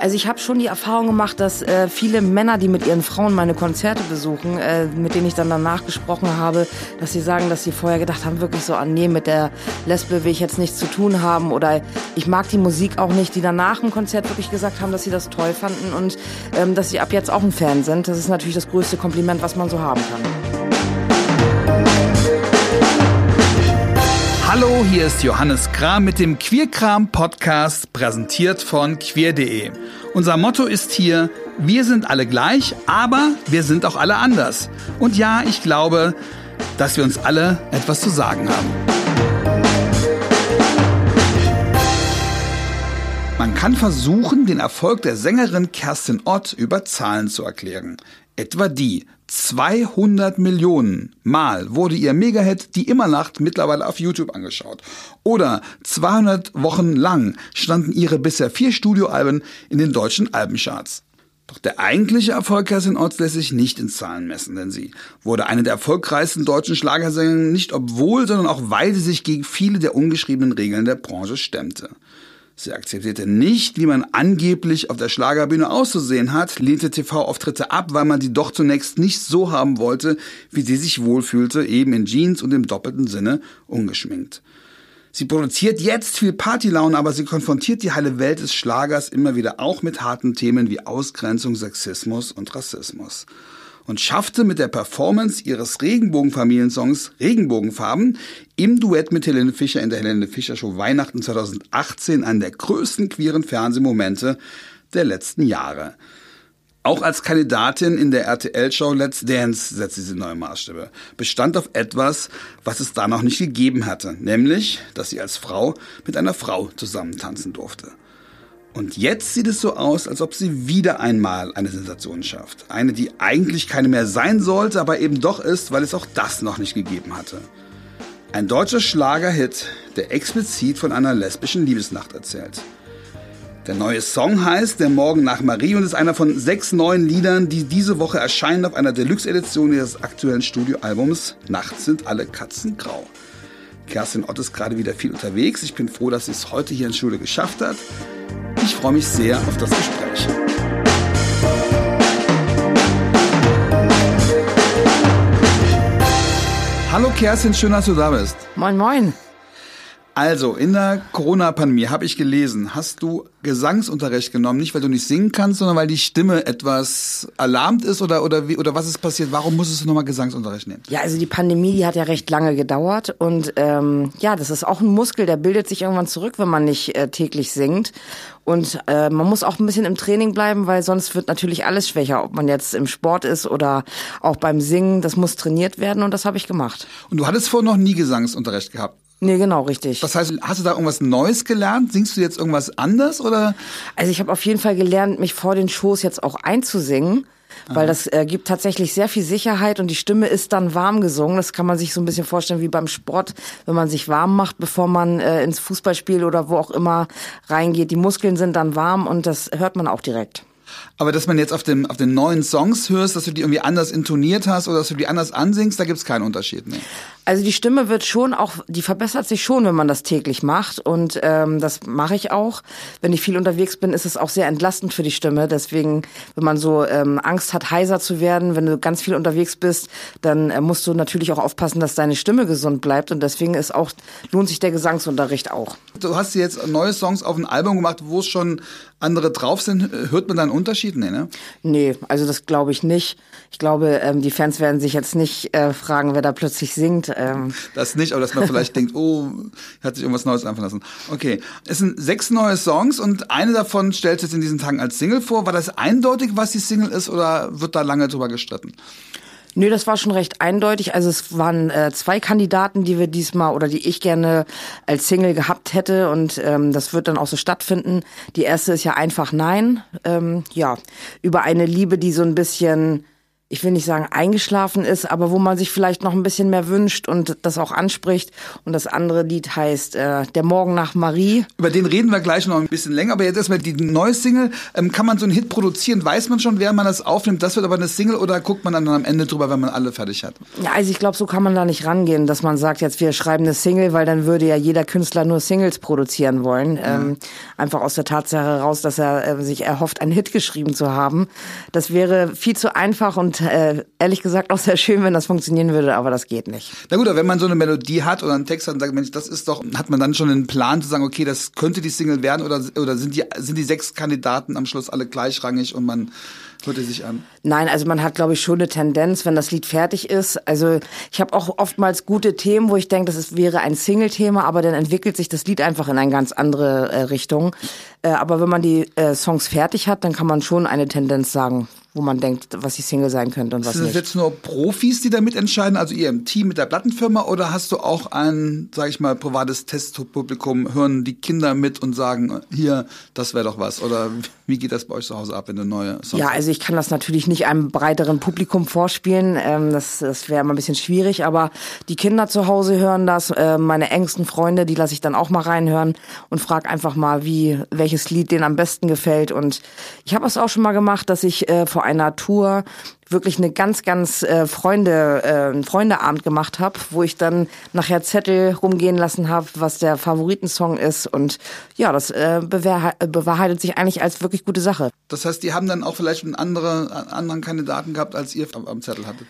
[0.00, 3.34] Also ich habe schon die Erfahrung gemacht, dass äh, viele Männer, die mit ihren Frauen
[3.34, 6.66] meine Konzerte besuchen, äh, mit denen ich dann danach gesprochen habe,
[6.98, 9.50] dass sie sagen, dass sie vorher gedacht haben, wirklich so, ah nee, mit der
[9.84, 11.82] Lesbe will ich jetzt nichts zu tun haben oder
[12.16, 15.10] ich mag die Musik auch nicht, die danach im Konzert wirklich gesagt haben, dass sie
[15.10, 16.16] das toll fanden und
[16.56, 18.08] ähm, dass sie ab jetzt auch ein Fan sind.
[18.08, 20.59] Das ist natürlich das größte Kompliment, was man so haben kann.
[24.52, 29.70] Hallo, hier ist Johannes Kram mit dem Queerkram Podcast, präsentiert von queer.de.
[30.12, 34.68] Unser Motto ist hier, wir sind alle gleich, aber wir sind auch alle anders.
[34.98, 36.16] Und ja, ich glaube,
[36.78, 38.66] dass wir uns alle etwas zu sagen haben.
[43.38, 47.98] Man kann versuchen, den Erfolg der Sängerin Kerstin Ott über Zahlen zu erklären.
[48.34, 54.82] Etwa die 200 Millionen Mal wurde ihr Megahit Die Immernacht mittlerweile auf YouTube angeschaut.
[55.22, 61.04] Oder 200 Wochen lang standen ihre bisher vier Studioalben in den deutschen Albencharts.
[61.46, 64.90] Doch der eigentliche Erfolg Kerstin Orts lässt sich nicht in Zahlen messen, denn sie
[65.22, 69.78] wurde eine der erfolgreichsten deutschen Schlagersängerinnen nicht obwohl, sondern auch weil sie sich gegen viele
[69.78, 71.90] der ungeschriebenen Regeln der Branche stemmte.
[72.62, 78.04] Sie akzeptierte nicht, wie man angeblich auf der Schlagerbühne auszusehen hat, lehnte TV-Auftritte ab, weil
[78.04, 80.18] man die doch zunächst nicht so haben wollte,
[80.50, 84.42] wie sie sich wohlfühlte, eben in Jeans und im doppelten Sinne ungeschminkt.
[85.10, 89.58] Sie produziert jetzt viel Partylaune, aber sie konfrontiert die heile Welt des Schlagers immer wieder
[89.58, 93.24] auch mit harten Themen wie Ausgrenzung, Sexismus und Rassismus
[93.84, 98.18] und schaffte mit der Performance ihres Regenbogenfamiliensongs Regenbogenfarben
[98.56, 103.08] im Duett mit Helene Fischer in der Helene Fischer Show Weihnachten 2018 einen der größten
[103.08, 104.38] queeren Fernsehmomente
[104.94, 105.94] der letzten Jahre.
[106.82, 110.90] Auch als Kandidatin in der RTL-Show Let's Dance setzte sie neue Maßstäbe.
[111.18, 112.30] Bestand auf etwas,
[112.64, 115.74] was es da noch nicht gegeben hatte, nämlich, dass sie als Frau
[116.06, 117.92] mit einer Frau zusammen tanzen durfte.
[118.72, 122.66] Und jetzt sieht es so aus, als ob sie wieder einmal eine Sensation schafft.
[122.68, 126.40] Eine, die eigentlich keine mehr sein sollte, aber eben doch ist, weil es auch das
[126.40, 127.40] noch nicht gegeben hatte.
[128.32, 132.60] Ein deutscher Schlagerhit, der explizit von einer lesbischen Liebesnacht erzählt.
[133.66, 137.48] Der neue Song heißt Der Morgen nach Marie und ist einer von sechs neuen Liedern,
[137.48, 143.06] die diese Woche erscheinen auf einer Deluxe-Edition ihres aktuellen Studioalbums Nachts sind alle Katzen grau.
[143.90, 145.62] Kerstin Ott ist gerade wieder viel unterwegs.
[145.62, 147.76] Ich bin froh, dass sie es heute hier in Schule geschafft hat.
[148.62, 150.28] Ich freue mich sehr auf das Gespräch.
[156.92, 158.36] Hallo Kerstin, schön, dass du da bist.
[158.56, 159.12] Moin, moin.
[160.20, 165.06] Also, in der Corona-Pandemie habe ich gelesen, hast du Gesangsunterricht genommen, nicht weil du nicht
[165.06, 168.98] singen kannst, sondern weil die Stimme etwas alarmt ist oder, oder, wie, oder was ist
[168.98, 169.32] passiert?
[169.32, 170.82] Warum musstest du nochmal Gesangsunterricht nehmen?
[170.90, 174.62] Ja, also die Pandemie, die hat ja recht lange gedauert und ähm, ja, das ist
[174.62, 177.92] auch ein Muskel, der bildet sich irgendwann zurück, wenn man nicht äh, täglich singt.
[178.44, 181.88] Und äh, man muss auch ein bisschen im Training bleiben, weil sonst wird natürlich alles
[181.88, 183.84] schwächer, ob man jetzt im Sport ist oder
[184.20, 185.00] auch beim Singen.
[185.00, 186.86] Das muss trainiert werden und das habe ich gemacht.
[187.08, 188.98] Und du hattest vorher noch nie Gesangsunterricht gehabt?
[189.20, 190.00] Nee, genau, richtig.
[190.00, 191.92] Das heißt, hast du da irgendwas Neues gelernt?
[191.92, 193.54] Singst du jetzt irgendwas anders oder?
[193.94, 197.26] Also ich habe auf jeden Fall gelernt, mich vor den Shows jetzt auch einzusingen.
[197.66, 201.36] Weil das äh, gibt tatsächlich sehr viel Sicherheit und die Stimme ist dann warm gesungen.
[201.36, 203.34] Das kann man sich so ein bisschen vorstellen wie beim Sport,
[203.66, 207.08] wenn man sich warm macht, bevor man äh, ins Fußballspiel oder wo auch immer
[207.48, 207.90] reingeht.
[207.90, 210.44] Die Muskeln sind dann warm und das hört man auch direkt.
[210.98, 213.60] Aber dass man jetzt auf, dem, auf den neuen Songs hörst, dass du die irgendwie
[213.60, 216.80] anders intoniert hast oder dass du die anders ansingst, da gibt's keinen Unterschied mehr.
[217.24, 220.80] Also die Stimme wird schon auch, die verbessert sich schon, wenn man das täglich macht.
[220.80, 222.62] Und ähm, das mache ich auch.
[223.02, 225.46] Wenn ich viel unterwegs bin, ist es auch sehr entlastend für die Stimme.
[225.46, 226.02] Deswegen,
[226.34, 229.88] wenn man so ähm, Angst hat, heiser zu werden, wenn du ganz viel unterwegs bist,
[230.22, 233.12] dann äh, musst du natürlich auch aufpassen, dass deine Stimme gesund bleibt.
[233.12, 233.92] Und deswegen ist auch,
[234.32, 235.76] lohnt sich der Gesangsunterricht auch.
[236.00, 238.60] Du hast jetzt neue Songs auf ein Album gemacht, wo es schon
[239.00, 239.90] andere drauf sind.
[240.10, 240.96] Hört man da einen Unterschied?
[240.96, 241.28] Nee, ne?
[241.62, 243.18] Nee, also das glaube ich nicht.
[243.50, 247.12] Ich glaube, ähm, die Fans werden sich jetzt nicht äh, fragen, wer da plötzlich singt.
[247.16, 247.52] Ähm.
[247.74, 249.30] Das nicht, aber dass man vielleicht denkt, oh,
[249.82, 250.82] hat sich irgendwas Neues einfallen lassen.
[251.10, 254.98] Okay, es sind sechs neue Songs und eine davon stellt es in diesen Tagen als
[254.98, 255.46] Single vor.
[255.46, 258.72] War das eindeutig, was die Single ist oder wird da lange drüber gestritten?
[259.54, 260.94] Nö, das war schon recht eindeutig.
[260.94, 264.46] Also es waren äh, zwei Kandidaten, die wir diesmal oder die ich gerne
[264.86, 268.02] als Single gehabt hätte und ähm, das wird dann auch so stattfinden.
[268.36, 269.82] Die erste ist ja einfach Nein.
[270.04, 270.78] Ähm, ja,
[271.22, 273.04] über eine Liebe, die so ein bisschen
[273.52, 276.68] ich will nicht sagen eingeschlafen ist, aber wo man sich vielleicht noch ein bisschen mehr
[276.68, 278.30] wünscht und das auch anspricht.
[278.64, 281.44] Und das andere Lied heißt äh, Der Morgen nach Marie.
[281.58, 284.52] Über den reden wir gleich noch ein bisschen länger, aber jetzt erstmal die neue Single.
[284.74, 286.04] Ähm, kann man so einen Hit produzieren?
[286.04, 287.42] Weiß man schon, wer man das aufnimmt?
[287.42, 289.90] Das wird aber eine Single oder guckt man dann am Ende drüber, wenn man alle
[289.90, 290.34] fertig hat?
[290.62, 293.12] Ja, also ich glaube, so kann man da nicht rangehen, dass man sagt, jetzt wir
[293.12, 296.74] schreiben eine Single, weil dann würde ja jeder Künstler nur Singles produzieren wollen.
[296.74, 296.80] Mhm.
[296.84, 297.16] Ähm,
[297.56, 301.26] einfach aus der Tatsache heraus, dass er äh, sich erhofft, einen Hit geschrieben zu haben.
[301.72, 305.70] Das wäre viel zu einfach und äh, ehrlich gesagt auch sehr schön, wenn das funktionieren
[305.70, 306.72] würde, aber das geht nicht.
[306.90, 308.94] Na gut, aber wenn man so eine Melodie hat oder einen Text hat und sagt,
[308.94, 311.80] Mensch, das ist doch, hat man dann schon einen Plan zu sagen, okay, das könnte
[311.80, 315.74] die Single werden oder, oder sind die, sind die sechs Kandidaten am Schluss alle gleichrangig
[315.74, 316.10] und man
[316.66, 317.24] hört es sich an?
[317.42, 320.36] Nein, also man hat, glaube ich, schon eine Tendenz, wenn das Lied fertig ist.
[320.48, 320.80] Also
[321.10, 324.74] ich habe auch oftmals gute Themen, wo ich denke, das wäre ein Single-Thema, aber dann
[324.74, 327.54] entwickelt sich das Lied einfach in eine ganz andere äh, Richtung.
[328.02, 331.32] Äh, aber wenn man die äh, Songs fertig hat, dann kann man schon eine Tendenz
[331.32, 333.96] sagen, wo man denkt, was die Single sein könnte und was Sind das nicht.
[333.96, 337.72] jetzt nur Profis, die da mitentscheiden, also ihr im Team mit der Plattenfirma, oder hast
[337.72, 342.86] du auch ein, sag ich mal, privates Testpublikum, hören die Kinder mit und sagen, hier,
[343.12, 343.82] das wäre doch was?
[343.82, 344.10] Oder
[344.46, 346.60] wie geht das bei euch zu Hause ab, wenn du neue Songs Ja, also ich
[346.60, 349.38] kann das natürlich nicht einem breiteren Publikum vorspielen.
[349.40, 351.50] Ähm, das das wäre mal ein bisschen schwierig, aber
[351.88, 355.30] die Kinder zu Hause hören das, äh, meine engsten Freunde, die lasse ich dann auch
[355.30, 355.94] mal reinhören
[356.28, 359.32] und frag einfach mal, wie welches Lied denen am besten gefällt.
[359.32, 359.62] Und
[360.04, 362.64] ich habe es auch schon mal gemacht, dass ich äh, vor einer Tour
[363.10, 368.54] wirklich eine ganz, ganz äh, Freunde, äh, Freundeabend gemacht habe, wo ich dann nachher Zettel
[368.54, 371.06] rumgehen lassen habe, was der Favoritensong ist.
[371.06, 371.38] Und
[371.76, 374.90] ja, das äh, bewahrhe- bewahrheitet sich eigentlich als wirklich gute Sache.
[375.08, 378.66] Das heißt, die haben dann auch vielleicht einen andere, anderen Kandidaten gehabt, als ihr am,
[378.66, 379.26] am Zettel hattet.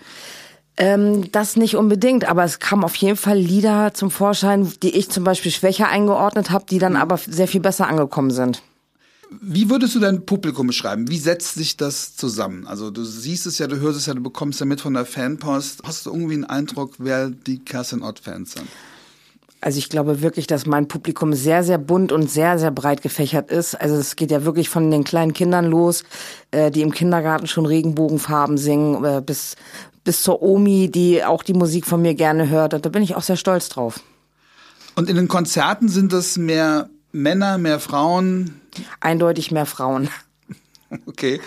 [0.77, 5.11] Ähm, das nicht unbedingt, aber es kamen auf jeden Fall Lieder zum Vorschein, die ich
[5.11, 8.63] zum Beispiel schwächer eingeordnet habe, die dann aber sehr viel besser angekommen sind.
[9.31, 11.09] Wie würdest du dein Publikum beschreiben?
[11.09, 12.67] Wie setzt sich das zusammen?
[12.67, 15.07] Also du siehst es ja, du hörst es ja, du bekommst ja mit von der
[15.07, 15.83] Fanpost.
[15.85, 18.67] Hast du irgendwie einen Eindruck, wer die Kerstin Ott-Fans sind?
[19.61, 23.51] Also ich glaube wirklich, dass mein Publikum sehr, sehr bunt und sehr, sehr breit gefächert
[23.51, 23.75] ist.
[23.75, 26.03] Also es geht ja wirklich von den kleinen Kindern los,
[26.51, 29.57] äh, die im Kindergarten schon Regenbogenfarben singen, äh, bis,
[30.03, 32.75] bis zur Omi, die auch die Musik von mir gerne hört.
[32.75, 34.01] Und da bin ich auch sehr stolz drauf.
[34.97, 38.60] Und in den Konzerten sind das mehr Männer, mehr Frauen?
[39.01, 40.09] Eindeutig mehr Frauen.
[41.07, 41.41] Okay.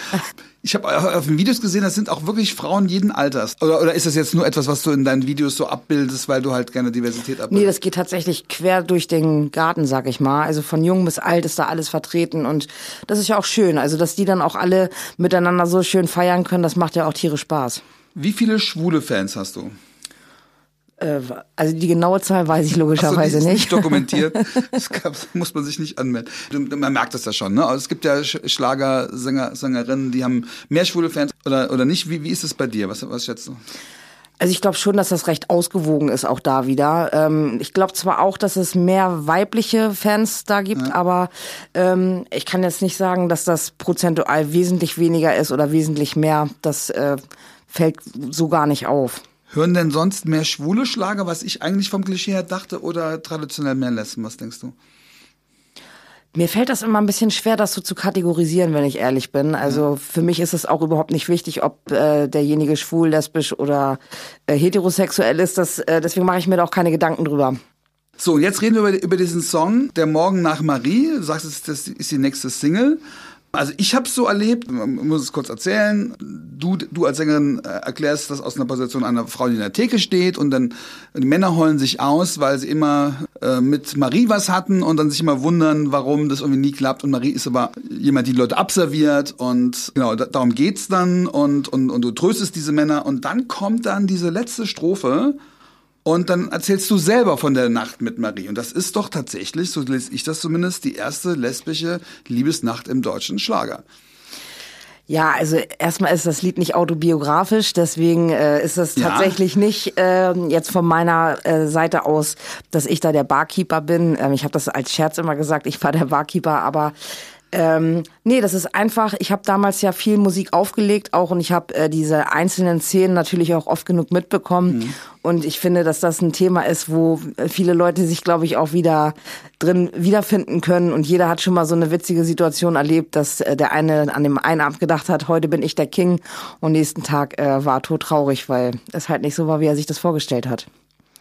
[0.61, 3.57] Ich habe auf den Videos gesehen, das sind auch wirklich Frauen jeden Alters.
[3.61, 6.41] Oder, oder ist das jetzt nur etwas, was du in deinen Videos so abbildest, weil
[6.41, 7.67] du halt gerne Diversität Nee, abbildest?
[7.67, 10.43] das geht tatsächlich quer durch den Garten, sag ich mal.
[10.43, 12.67] Also von jung bis alt ist da alles vertreten und
[13.07, 13.77] das ist ja auch schön.
[13.77, 17.13] Also dass die dann auch alle miteinander so schön feiern können, das macht ja auch
[17.13, 17.81] Tiere Spaß.
[18.15, 19.71] Wie viele schwule Fans hast du?
[20.97, 21.19] Äh,
[21.55, 23.71] also die genaue Zahl weiß ich logischerweise so, ist nicht.
[23.71, 24.35] dokumentiert.
[24.71, 26.31] Das gab, muss man sich nicht anmelden.
[26.77, 27.53] Man merkt das ja schon.
[27.53, 27.65] Ne?
[27.65, 32.09] Also es gibt ja Sch- Schlagersänger, Sängerinnen, die haben mehr schwule Fans oder oder nicht.
[32.09, 32.89] Wie, wie ist es bei dir?
[32.89, 33.55] Was, was schätzt du?
[34.39, 37.11] Also ich glaube schon, dass das recht ausgewogen ist, auch da wieder.
[37.13, 41.29] Ähm, ich glaube zwar auch, dass es mehr weibliche Fans da gibt, aber
[41.75, 46.49] ähm, ich kann jetzt nicht sagen, dass das prozentual wesentlich weniger ist oder wesentlich mehr.
[46.61, 47.15] Das äh,
[47.67, 47.97] fällt
[48.31, 49.21] so gar nicht auf.
[49.53, 53.75] Hören denn sonst mehr schwule Schlager, was ich eigentlich vom Klischee her dachte, oder traditionell
[53.75, 54.23] mehr Lesben?
[54.23, 54.73] Was denkst du?
[56.35, 59.53] Mir fällt das immer ein bisschen schwer, das so zu kategorisieren, wenn ich ehrlich bin.
[59.53, 63.99] Also für mich ist es auch überhaupt nicht wichtig, ob äh, derjenige schwul, lesbisch oder
[64.47, 65.59] äh, heterosexuell ist.
[65.59, 67.55] Das, äh, deswegen mache ich mir da auch keine Gedanken drüber.
[68.17, 71.11] So, jetzt reden wir über, über diesen Song, Der Morgen nach Marie.
[71.15, 72.99] Du sagst, das ist die nächste Single.
[73.55, 76.15] Also ich habe es so erlebt, man muss es kurz erzählen.
[76.19, 79.71] Du, du als Sängerin äh, erklärst das aus einer Position einer Frau, die in der
[79.71, 80.73] Theke steht und dann
[81.15, 83.13] die Männer heulen sich aus, weil sie immer
[83.43, 87.03] äh, mit Marie was hatten und dann sich immer wundern, warum das irgendwie nie klappt.
[87.03, 91.27] Und Marie ist aber jemand, die die Leute abserviert und genau, da, darum geht's dann
[91.27, 95.35] und, und, und du tröstest diese Männer und dann kommt dann diese letzte Strophe,
[96.03, 98.49] und dann erzählst du selber von der Nacht mit Marie.
[98.49, 103.01] Und das ist doch tatsächlich, so lese ich das zumindest, die erste lesbische Liebesnacht im
[103.01, 103.83] deutschen Schlager.
[105.05, 109.09] Ja, also erstmal ist das Lied nicht autobiografisch, deswegen äh, ist es Ja.
[109.09, 112.35] tatsächlich nicht äh, jetzt von meiner äh, Seite aus,
[112.71, 114.17] dass ich da der Barkeeper bin.
[114.17, 116.93] Ähm, ich habe das als Scherz immer gesagt, ich war der Barkeeper, aber
[117.53, 121.51] ähm, nee, das ist einfach, ich habe damals ja viel Musik aufgelegt auch und ich
[121.51, 124.93] habe äh, diese einzelnen Szenen natürlich auch oft genug mitbekommen.
[125.21, 128.73] Und ich finde, dass das ein Thema ist, wo viele Leute sich, glaube ich, auch
[128.73, 129.13] wieder
[129.59, 130.91] drin wiederfinden können.
[130.91, 134.23] Und jeder hat schon mal so eine witzige Situation erlebt, dass äh, der eine an
[134.23, 136.19] dem einen Abend gedacht hat, heute bin ich der King
[136.59, 139.85] und nächsten Tag äh, war todtraurig, weil es halt nicht so war, wie er sich
[139.85, 140.65] das vorgestellt hat.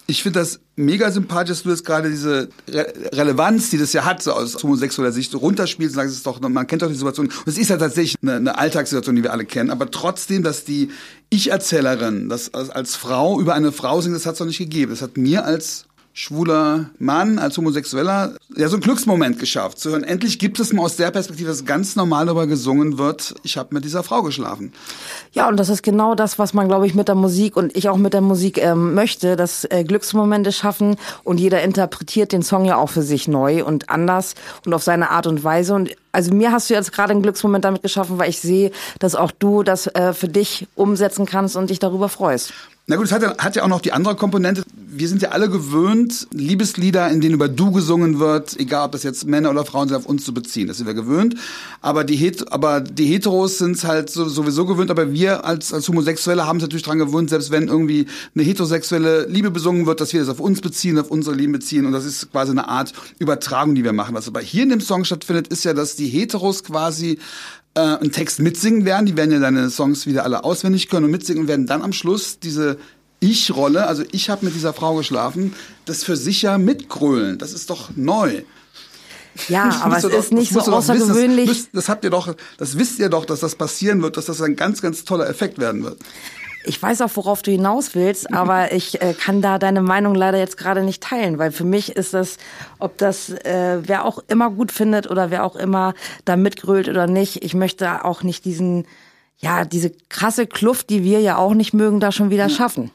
[0.06, 4.04] Ich finde das mega sympathisch, dass du jetzt gerade diese Re Relevanz, die das ja
[4.04, 6.88] hat, so aus homosexueller Sicht so runterspielst und sagst, es ist doch, man kennt doch
[6.88, 7.26] die Situation.
[7.28, 9.70] Und es ist ja tatsächlich eine, eine Alltagssituation, die wir alle kennen.
[9.70, 10.90] Aber trotzdem, dass die
[11.30, 14.90] Ich-Erzählerin, das als Frau über eine Frau singt, das hat es doch nicht gegeben.
[14.90, 19.78] Das hat mir als schwuler Mann, als Homosexueller, ja so ein Glücksmoment geschafft.
[19.78, 23.34] Zu hören, endlich gibt es mal aus der Perspektive, dass ganz normal darüber gesungen wird,
[23.42, 24.72] ich habe mit dieser Frau geschlafen.
[25.32, 27.88] Ja, und das ist genau das, was man, glaube ich, mit der Musik und ich
[27.88, 32.66] auch mit der Musik ähm, möchte, dass äh, Glücksmomente schaffen und jeder interpretiert den Song
[32.66, 34.34] ja auch für sich neu und anders
[34.66, 35.74] und auf seine Art und Weise.
[35.74, 39.14] Und also mir hast du jetzt gerade einen Glücksmoment damit geschaffen, weil ich sehe, dass
[39.14, 42.52] auch du das äh, für dich umsetzen kannst und dich darüber freust.
[42.92, 44.64] Na gut, es hat ja, hat ja auch noch die andere Komponente.
[44.76, 49.02] Wir sind ja alle gewöhnt, Liebeslieder, in denen über du gesungen wird, egal ob das
[49.02, 50.68] jetzt Männer oder Frauen sind, auf uns zu beziehen.
[50.68, 51.36] Das sind wir gewöhnt.
[51.80, 54.90] Aber die, Het aber die Heteros sind es halt sowieso gewöhnt.
[54.90, 59.24] Aber wir als, als Homosexuelle haben es natürlich dran gewöhnt, selbst wenn irgendwie eine heterosexuelle
[59.24, 61.86] Liebe besungen wird, dass wir das auf uns beziehen, auf unsere Lieben beziehen.
[61.86, 64.14] Und das ist quasi eine Art Übertragung, die wir machen.
[64.14, 67.18] Was aber hier in dem Song stattfindet, ist ja, dass die Heteros quasi
[67.74, 69.06] äh, einen Text mitsingen werden.
[69.06, 71.92] Die werden ja deine Songs wieder alle auswendig können und mitsingen und werden dann am
[71.92, 72.78] Schluss diese
[73.20, 77.38] Ich-Rolle, also ich habe mit dieser Frau geschlafen, das für sich ja mitgrölen.
[77.38, 78.42] Das ist doch neu.
[79.48, 81.48] Ja, aber es doch, ist nicht so außergewöhnlich.
[81.48, 84.42] Das, das, habt ihr doch, das wisst ihr doch, dass das passieren wird, dass das
[84.42, 85.98] ein ganz, ganz toller Effekt werden wird.
[86.64, 90.38] Ich weiß auch, worauf du hinaus willst, aber ich äh, kann da deine Meinung leider
[90.38, 92.38] jetzt gerade nicht teilen, weil für mich ist das,
[92.78, 97.06] ob das äh, wer auch immer gut findet oder wer auch immer da mitgrölt oder
[97.06, 98.86] nicht, ich möchte auch nicht diesen,
[99.38, 102.90] ja, diese krasse Kluft, die wir ja auch nicht mögen, da schon wieder schaffen.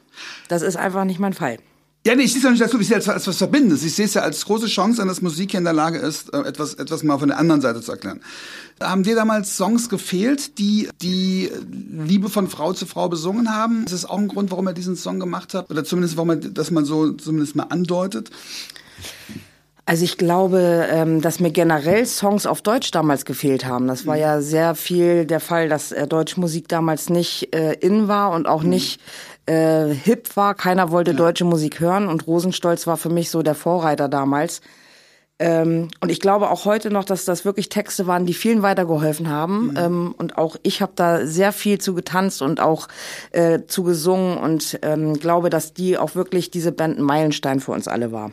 [0.48, 1.58] Das ist einfach nicht mein Fall.
[2.06, 3.82] Ja, nee, ich sehe es ja nicht als, ich sehe es als, als was Verbindendes.
[3.82, 6.32] Ich sehe es ja als große Chance an, dass Musik hier in der Lage ist,
[6.32, 8.20] äh, etwas, etwas mal von der anderen Seite zu erklären.
[8.80, 13.84] Haben dir damals Songs gefehlt, die die Liebe von Frau zu Frau besungen haben?
[13.84, 15.70] Ist das auch ein Grund, warum er diesen Song gemacht hat?
[15.70, 18.30] Oder zumindest, warum er das mal so zumindest mal andeutet?
[19.88, 23.88] Also ich glaube, ähm, dass mir generell Songs auf Deutsch damals gefehlt haben.
[23.88, 24.20] Das war mhm.
[24.20, 28.46] ja sehr viel der Fall, dass äh, deutsche Musik damals nicht äh, in war und
[28.46, 28.68] auch mhm.
[28.68, 29.00] nicht
[29.48, 30.54] äh, hip war.
[30.54, 31.16] Keiner wollte ja.
[31.16, 34.60] deutsche Musik hören und Rosenstolz war für mich so der Vorreiter damals.
[35.40, 39.28] Ähm, und ich glaube auch heute noch, dass das wirklich Texte waren, die vielen weitergeholfen
[39.28, 39.68] haben.
[39.68, 39.76] Mhm.
[39.76, 42.88] Ähm, und auch ich habe da sehr viel zu getanzt und auch
[43.30, 47.72] äh, zu gesungen und ähm, glaube, dass die auch wirklich diese Band ein Meilenstein für
[47.72, 48.32] uns alle war.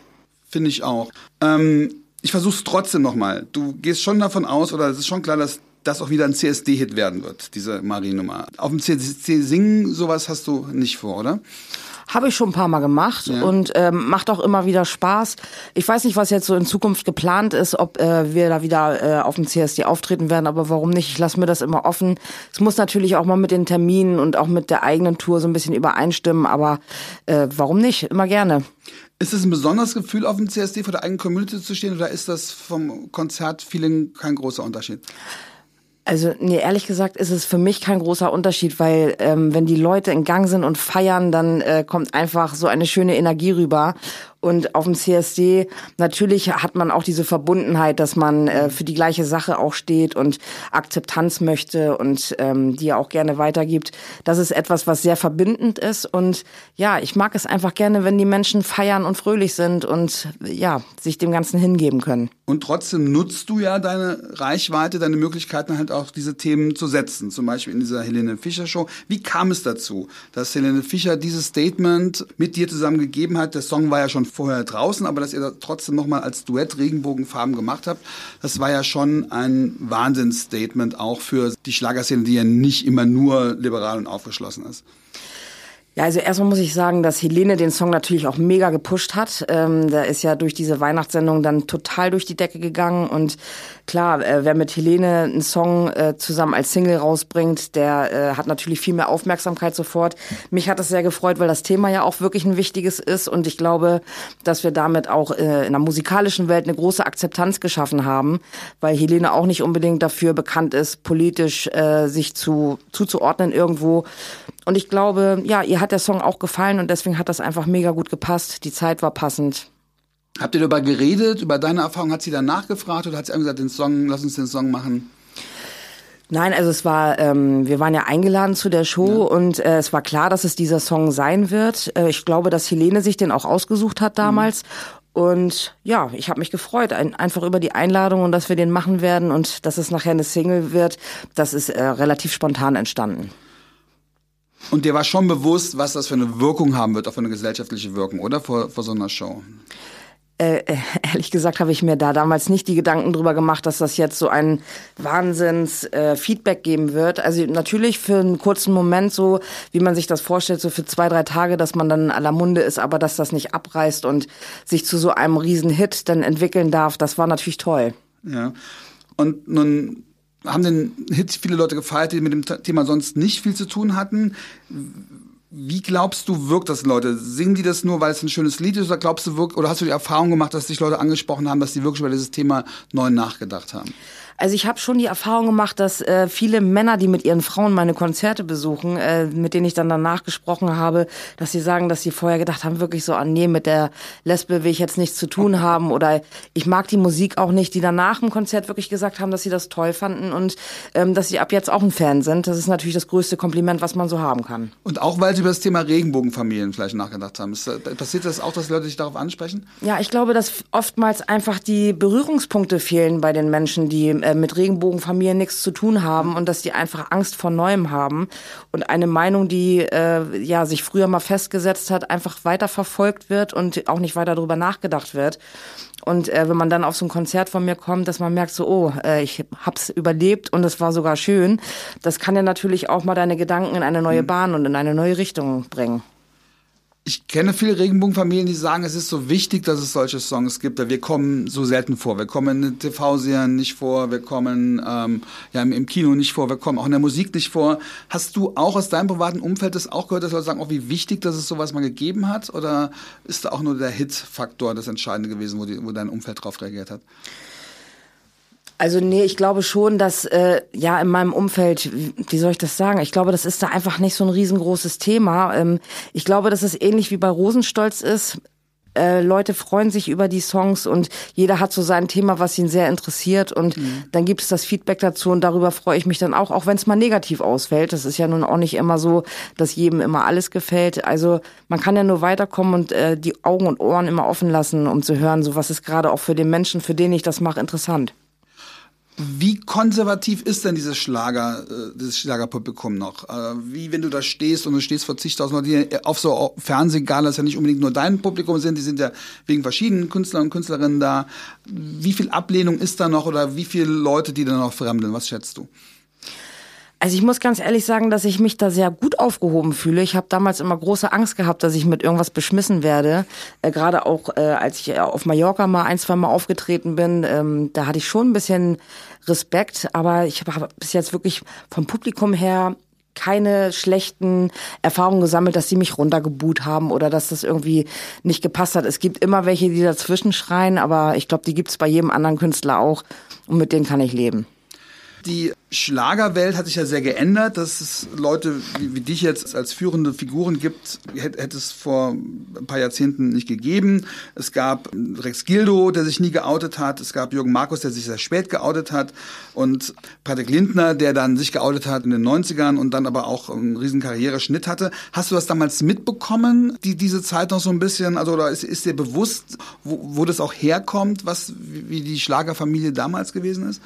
[0.50, 1.12] Finde ich auch.
[1.41, 3.45] Ähm, ich versuche es trotzdem nochmal.
[3.51, 6.34] Du gehst schon davon aus, oder es ist schon klar, dass das auch wieder ein
[6.34, 8.48] CSD-Hit werden wird, diese Marie-Nummer.
[8.58, 11.39] Auf dem CSD singen sowas hast du nicht vor, oder?
[12.08, 13.42] Habe ich schon ein paar Mal gemacht ja.
[13.42, 15.38] und ähm, macht auch immer wieder Spaß.
[15.74, 19.01] Ich weiß nicht, was jetzt so in Zukunft geplant ist, ob äh, wir da wieder
[19.01, 21.10] äh, auf dem CSD auftreten werden, aber warum nicht?
[21.10, 22.20] Ich lasse mir das immer offen.
[22.54, 25.48] Es muss natürlich auch mal mit den Terminen und auch mit der eigenen Tour so
[25.48, 26.80] ein bisschen übereinstimmen, aber
[27.25, 28.04] äh, warum nicht?
[28.04, 28.63] Immer gerne.
[29.18, 32.10] Ist es ein besonderes Gefühl, auf dem CSD vor der eigenen Community zu stehen oder
[32.10, 35.00] ist das vom Konzertfeeling kein großer Unterschied?
[36.07, 39.75] Also, nee, ehrlich gesagt ist es für mich kein großer Unterschied, weil ähm, wenn die
[39.75, 43.95] Leute in Gang sind und feiern, dann äh, kommt einfach so eine schöne Energie rüber.
[44.46, 48.94] Und auf dem CSD natürlich hat man auch diese Verbundenheit, dass man äh, für die
[48.94, 50.38] gleiche Sache auch steht und
[50.72, 53.92] Akzeptanz möchte und ähm, die auch gerne weitergibt.
[54.24, 56.06] Das ist etwas, was sehr verbindend ist.
[56.06, 56.44] Und
[56.75, 60.84] ja, ich mag es einfach gerne, wenn die Menschen feiern und fröhlich sind und ja,
[61.02, 62.30] sich dem Ganzen hingeben können.
[62.46, 67.32] Und trotzdem nutzt du ja deine Reichweite, deine Möglichkeiten halt auch diese Themen zu setzen.
[67.32, 68.86] Zum Beispiel in dieser Helene Fischer Show.
[69.08, 73.56] Wie kam es dazu, dass Helene Fischer dieses Statement mit dir zusammen gegeben hat?
[73.56, 76.77] Der Song war ja schon vorher draußen, aber dass ihr das trotzdem nochmal als Duett
[76.77, 78.06] Regenbogenfarben gemacht habt,
[78.42, 83.56] das war ja schon ein Wahnsinnsstatement auch für die Schlagerszene, die ja nicht immer nur
[83.56, 84.84] liberal und aufgeschlossen ist.
[85.98, 89.46] Ja, also erstmal muss ich sagen, dass Helene den Song natürlich auch mega gepusht hat.
[89.48, 93.08] Ähm, der ist ja durch diese Weihnachtssendung dann total durch die Decke gegangen.
[93.08, 93.38] Und
[93.86, 98.48] klar, äh, wer mit Helene einen Song äh, zusammen als Single rausbringt, der äh, hat
[98.48, 100.15] natürlich viel mehr Aufmerksamkeit sofort.
[100.50, 103.27] Mich hat das sehr gefreut, weil das Thema ja auch wirklich ein wichtiges ist.
[103.27, 104.01] Und ich glaube,
[104.44, 108.39] dass wir damit auch äh, in der musikalischen Welt eine große Akzeptanz geschaffen haben,
[108.82, 114.06] weil Helene auch nicht unbedingt dafür bekannt ist, politisch äh, sich zu zuzuordnen irgendwo.
[114.65, 117.65] Und ich glaube, ja, ihr hat der Song auch gefallen und deswegen hat das einfach
[117.65, 118.63] mega gut gepasst.
[118.63, 119.72] Die Zeit war passend.
[120.39, 122.12] Habt ihr darüber geredet, über deine Erfahrung?
[122.12, 124.70] Hat sie dann nachgefragt oder hat sie einfach gesagt, den Song, lass uns den Song
[124.70, 125.10] machen?
[126.30, 129.36] Nein, also es war, ähm, wir waren ja eingeladen zu der Show ja.
[129.36, 131.96] und äh, es war klar, dass es dieser Song sein wird.
[131.96, 134.63] Äh, ich glaube, dass Helene sich den auch ausgesucht hat damals.
[134.63, 135.22] Mhm.
[135.22, 138.72] Und ja, ich habe mich gefreut, ein, einfach über die Einladung und dass wir den
[138.72, 140.98] machen werden und dass es nachher eine Single wird.
[141.36, 143.30] Das ist äh, relativ spontan entstanden.
[144.72, 147.30] Und dir war schon bewusst, was das für eine Wirkung haben wird, auch für eine
[147.30, 148.42] gesellschaftliche Wirkung, oder?
[148.42, 149.42] Vor, vor so einer Show.
[150.38, 153.77] Äh, äh, ehrlich gesagt habe ich mir da damals nicht die Gedanken drüber gemacht, dass
[153.77, 154.62] das jetzt so ein
[154.98, 157.22] Wahnsinns-Feedback äh, geben wird.
[157.22, 159.39] Also natürlich für einen kurzen Moment so,
[159.72, 162.34] wie man sich das vorstellt, so für zwei, drei Tage, dass man dann in aller
[162.34, 164.27] Munde ist, aber dass das nicht abreißt und
[164.65, 167.94] sich zu so einem Riesenhit dann entwickeln darf, das war natürlich toll.
[168.24, 168.51] Ja.
[169.15, 170.04] Und nun
[170.46, 173.96] haben den Hit viele Leute gefeiert, die mit dem Thema sonst nicht viel zu tun
[173.96, 174.36] hatten.
[175.57, 177.17] Wie glaubst du, wirkt das Leute?
[177.17, 179.69] Singen die das nur, weil es ein schönes Lied ist, oder glaubst du, wirkt, oder
[179.69, 182.29] hast du die Erfahrung gemacht, dass sich Leute angesprochen haben, dass sie wirklich über dieses
[182.29, 183.93] Thema neu nachgedacht haben?
[184.38, 187.72] Also ich habe schon die Erfahrung gemacht, dass äh, viele Männer, die mit ihren Frauen
[187.74, 192.01] meine Konzerte besuchen, äh, mit denen ich dann danach gesprochen habe, dass sie sagen, dass
[192.01, 193.92] sie vorher gedacht haben, wirklich so, ah nee, mit der
[194.25, 196.22] Lesbe will ich jetzt nichts zu tun haben oder
[196.54, 199.50] ich mag die Musik auch nicht, die danach im Konzert wirklich gesagt haben, dass sie
[199.50, 200.56] das toll fanden und
[200.96, 202.48] ähm, dass sie ab jetzt auch ein Fan sind.
[202.48, 204.72] Das ist natürlich das größte Kompliment, was man so haben kann.
[204.84, 207.54] Und auch, weil sie über das Thema Regenbogenfamilien vielleicht nachgedacht haben.
[207.54, 209.65] Ist, äh, passiert das auch, dass Leute sich darauf ansprechen?
[209.80, 214.58] Ja, ich glaube, dass oftmals einfach die Berührungspunkte fehlen bei den Menschen, die äh, mit
[214.58, 218.27] Regenbogenfamilien nichts zu tun haben und dass die einfach Angst vor Neuem haben
[218.72, 223.53] und eine Meinung, die äh, ja sich früher mal festgesetzt hat, einfach weiter verfolgt wird
[223.53, 225.38] und auch nicht weiter darüber nachgedacht wird.
[226.03, 228.51] Und äh, wenn man dann auf so ein Konzert von mir kommt, dass man merkt
[228.51, 231.62] so, oh, äh, ich hab's überlebt und es war sogar schön,
[232.01, 234.27] das kann ja natürlich auch mal deine Gedanken in eine neue mhm.
[234.27, 236.01] Bahn und in eine neue Richtung bringen
[237.07, 240.79] ich kenne viele Regenbogenfamilien, die sagen, es ist so wichtig, dass es solche Songs gibt,
[240.79, 242.17] weil wir kommen so selten vor.
[242.17, 245.21] Wir kommen in TV-Serien nicht vor, wir kommen ähm,
[245.53, 247.77] ja, im, Kino nicht vor, wir kommen auch in der Musik nicht vor.
[248.09, 250.89] Hast du auch aus deinem privaten Umfeld das auch gehört, dass Leute sagen, auch wie
[250.89, 252.50] wichtig, dass es sowas mal gegeben hat?
[252.50, 252.89] Oder
[253.25, 256.59] ist da auch nur der Hit-Faktor das Entscheidende gewesen, wo, die, wo dein Umfeld drauf
[256.59, 257.01] reagiert hat?
[258.77, 261.89] Also nee, ich glaube schon, dass äh, ja in meinem Umfeld,
[262.29, 263.00] wie soll ich das sagen?
[263.00, 265.55] Ich glaube, das ist da einfach nicht so ein riesengroßes Thema.
[265.55, 265.79] Ähm,
[266.12, 268.41] ich glaube, dass es ähnlich wie bei Rosenstolz ist.
[268.98, 272.70] Äh, Leute freuen sich über die Songs und jeder hat so sein Thema, was ihn
[272.70, 274.05] sehr interessiert und mhm.
[274.13, 276.77] dann gibt es das Feedback dazu und darüber freue ich mich dann auch, auch wenn
[276.77, 277.91] es mal negativ ausfällt.
[277.91, 279.24] Das ist ja nun auch nicht immer so,
[279.58, 281.03] dass jedem immer alles gefällt.
[281.03, 284.88] Also man kann ja nur weiterkommen und äh, die Augen und Ohren immer offen lassen,
[284.88, 287.41] um zu hören, so was ist gerade auch für den Menschen, für den ich das
[287.41, 288.13] mache, interessant.
[289.17, 293.29] Wie konservativ ist denn dieses Schlager, äh, dieses Schlagerpublikum noch?
[293.29, 296.53] Äh, wie wenn du da stehst und du stehst vor zigtausend Leuten, die auf so
[296.57, 299.12] Fernsehgalas ja nicht unbedingt nur dein Publikum sind, die sind ja
[299.45, 301.27] wegen verschiedenen Künstler und Künstlerinnen da.
[301.65, 305.13] Wie viel Ablehnung ist da noch oder wie viele Leute, die da noch fremdeln?
[305.13, 305.69] Was schätzt du?
[307.00, 310.01] Also ich muss ganz ehrlich sagen, dass ich mich da sehr gut aufgehoben fühle.
[310.01, 313.25] Ich habe damals immer große Angst gehabt, dass ich mit irgendwas beschmissen werde.
[313.62, 317.72] Äh, Gerade auch, äh, als ich auf Mallorca mal ein, zwei Mal aufgetreten bin, ähm,
[317.74, 318.77] da hatte ich schon ein bisschen
[319.27, 319.90] Respekt.
[319.94, 322.75] Aber ich habe bis jetzt wirklich vom Publikum her
[323.16, 327.86] keine schlechten Erfahrungen gesammelt, dass sie mich runtergebuht haben oder dass das irgendwie
[328.24, 328.86] nicht gepasst hat.
[328.86, 332.38] Es gibt immer welche, die dazwischen schreien, aber ich glaube, die gibt's bei jedem anderen
[332.38, 333.03] Künstler auch
[333.48, 334.46] und mit denen kann ich leben.
[335.25, 339.74] Die Schlagerwelt hat sich ja sehr geändert, dass es Leute wie, wie dich jetzt als
[339.74, 344.05] führende Figuren gibt, hätte, hätte es vor ein paar Jahrzehnten nicht gegeben.
[344.35, 347.01] Es gab Rex Gildo, der sich nie geoutet hat.
[347.01, 349.14] Es gab Jürgen Markus, der sich sehr spät geoutet hat.
[349.55, 353.50] Und Patrick Lindner, der dann sich geoutet hat in den 90ern und dann aber auch
[353.50, 354.92] einen riesen Karriereschnitt hatte.
[355.11, 358.18] Hast du das damals mitbekommen, die, diese Zeit noch so ein bisschen?
[358.18, 362.94] Also, oder ist, ist dir bewusst, wo, wo das auch herkommt, was, wie die Schlagerfamilie
[362.94, 363.81] damals gewesen ist?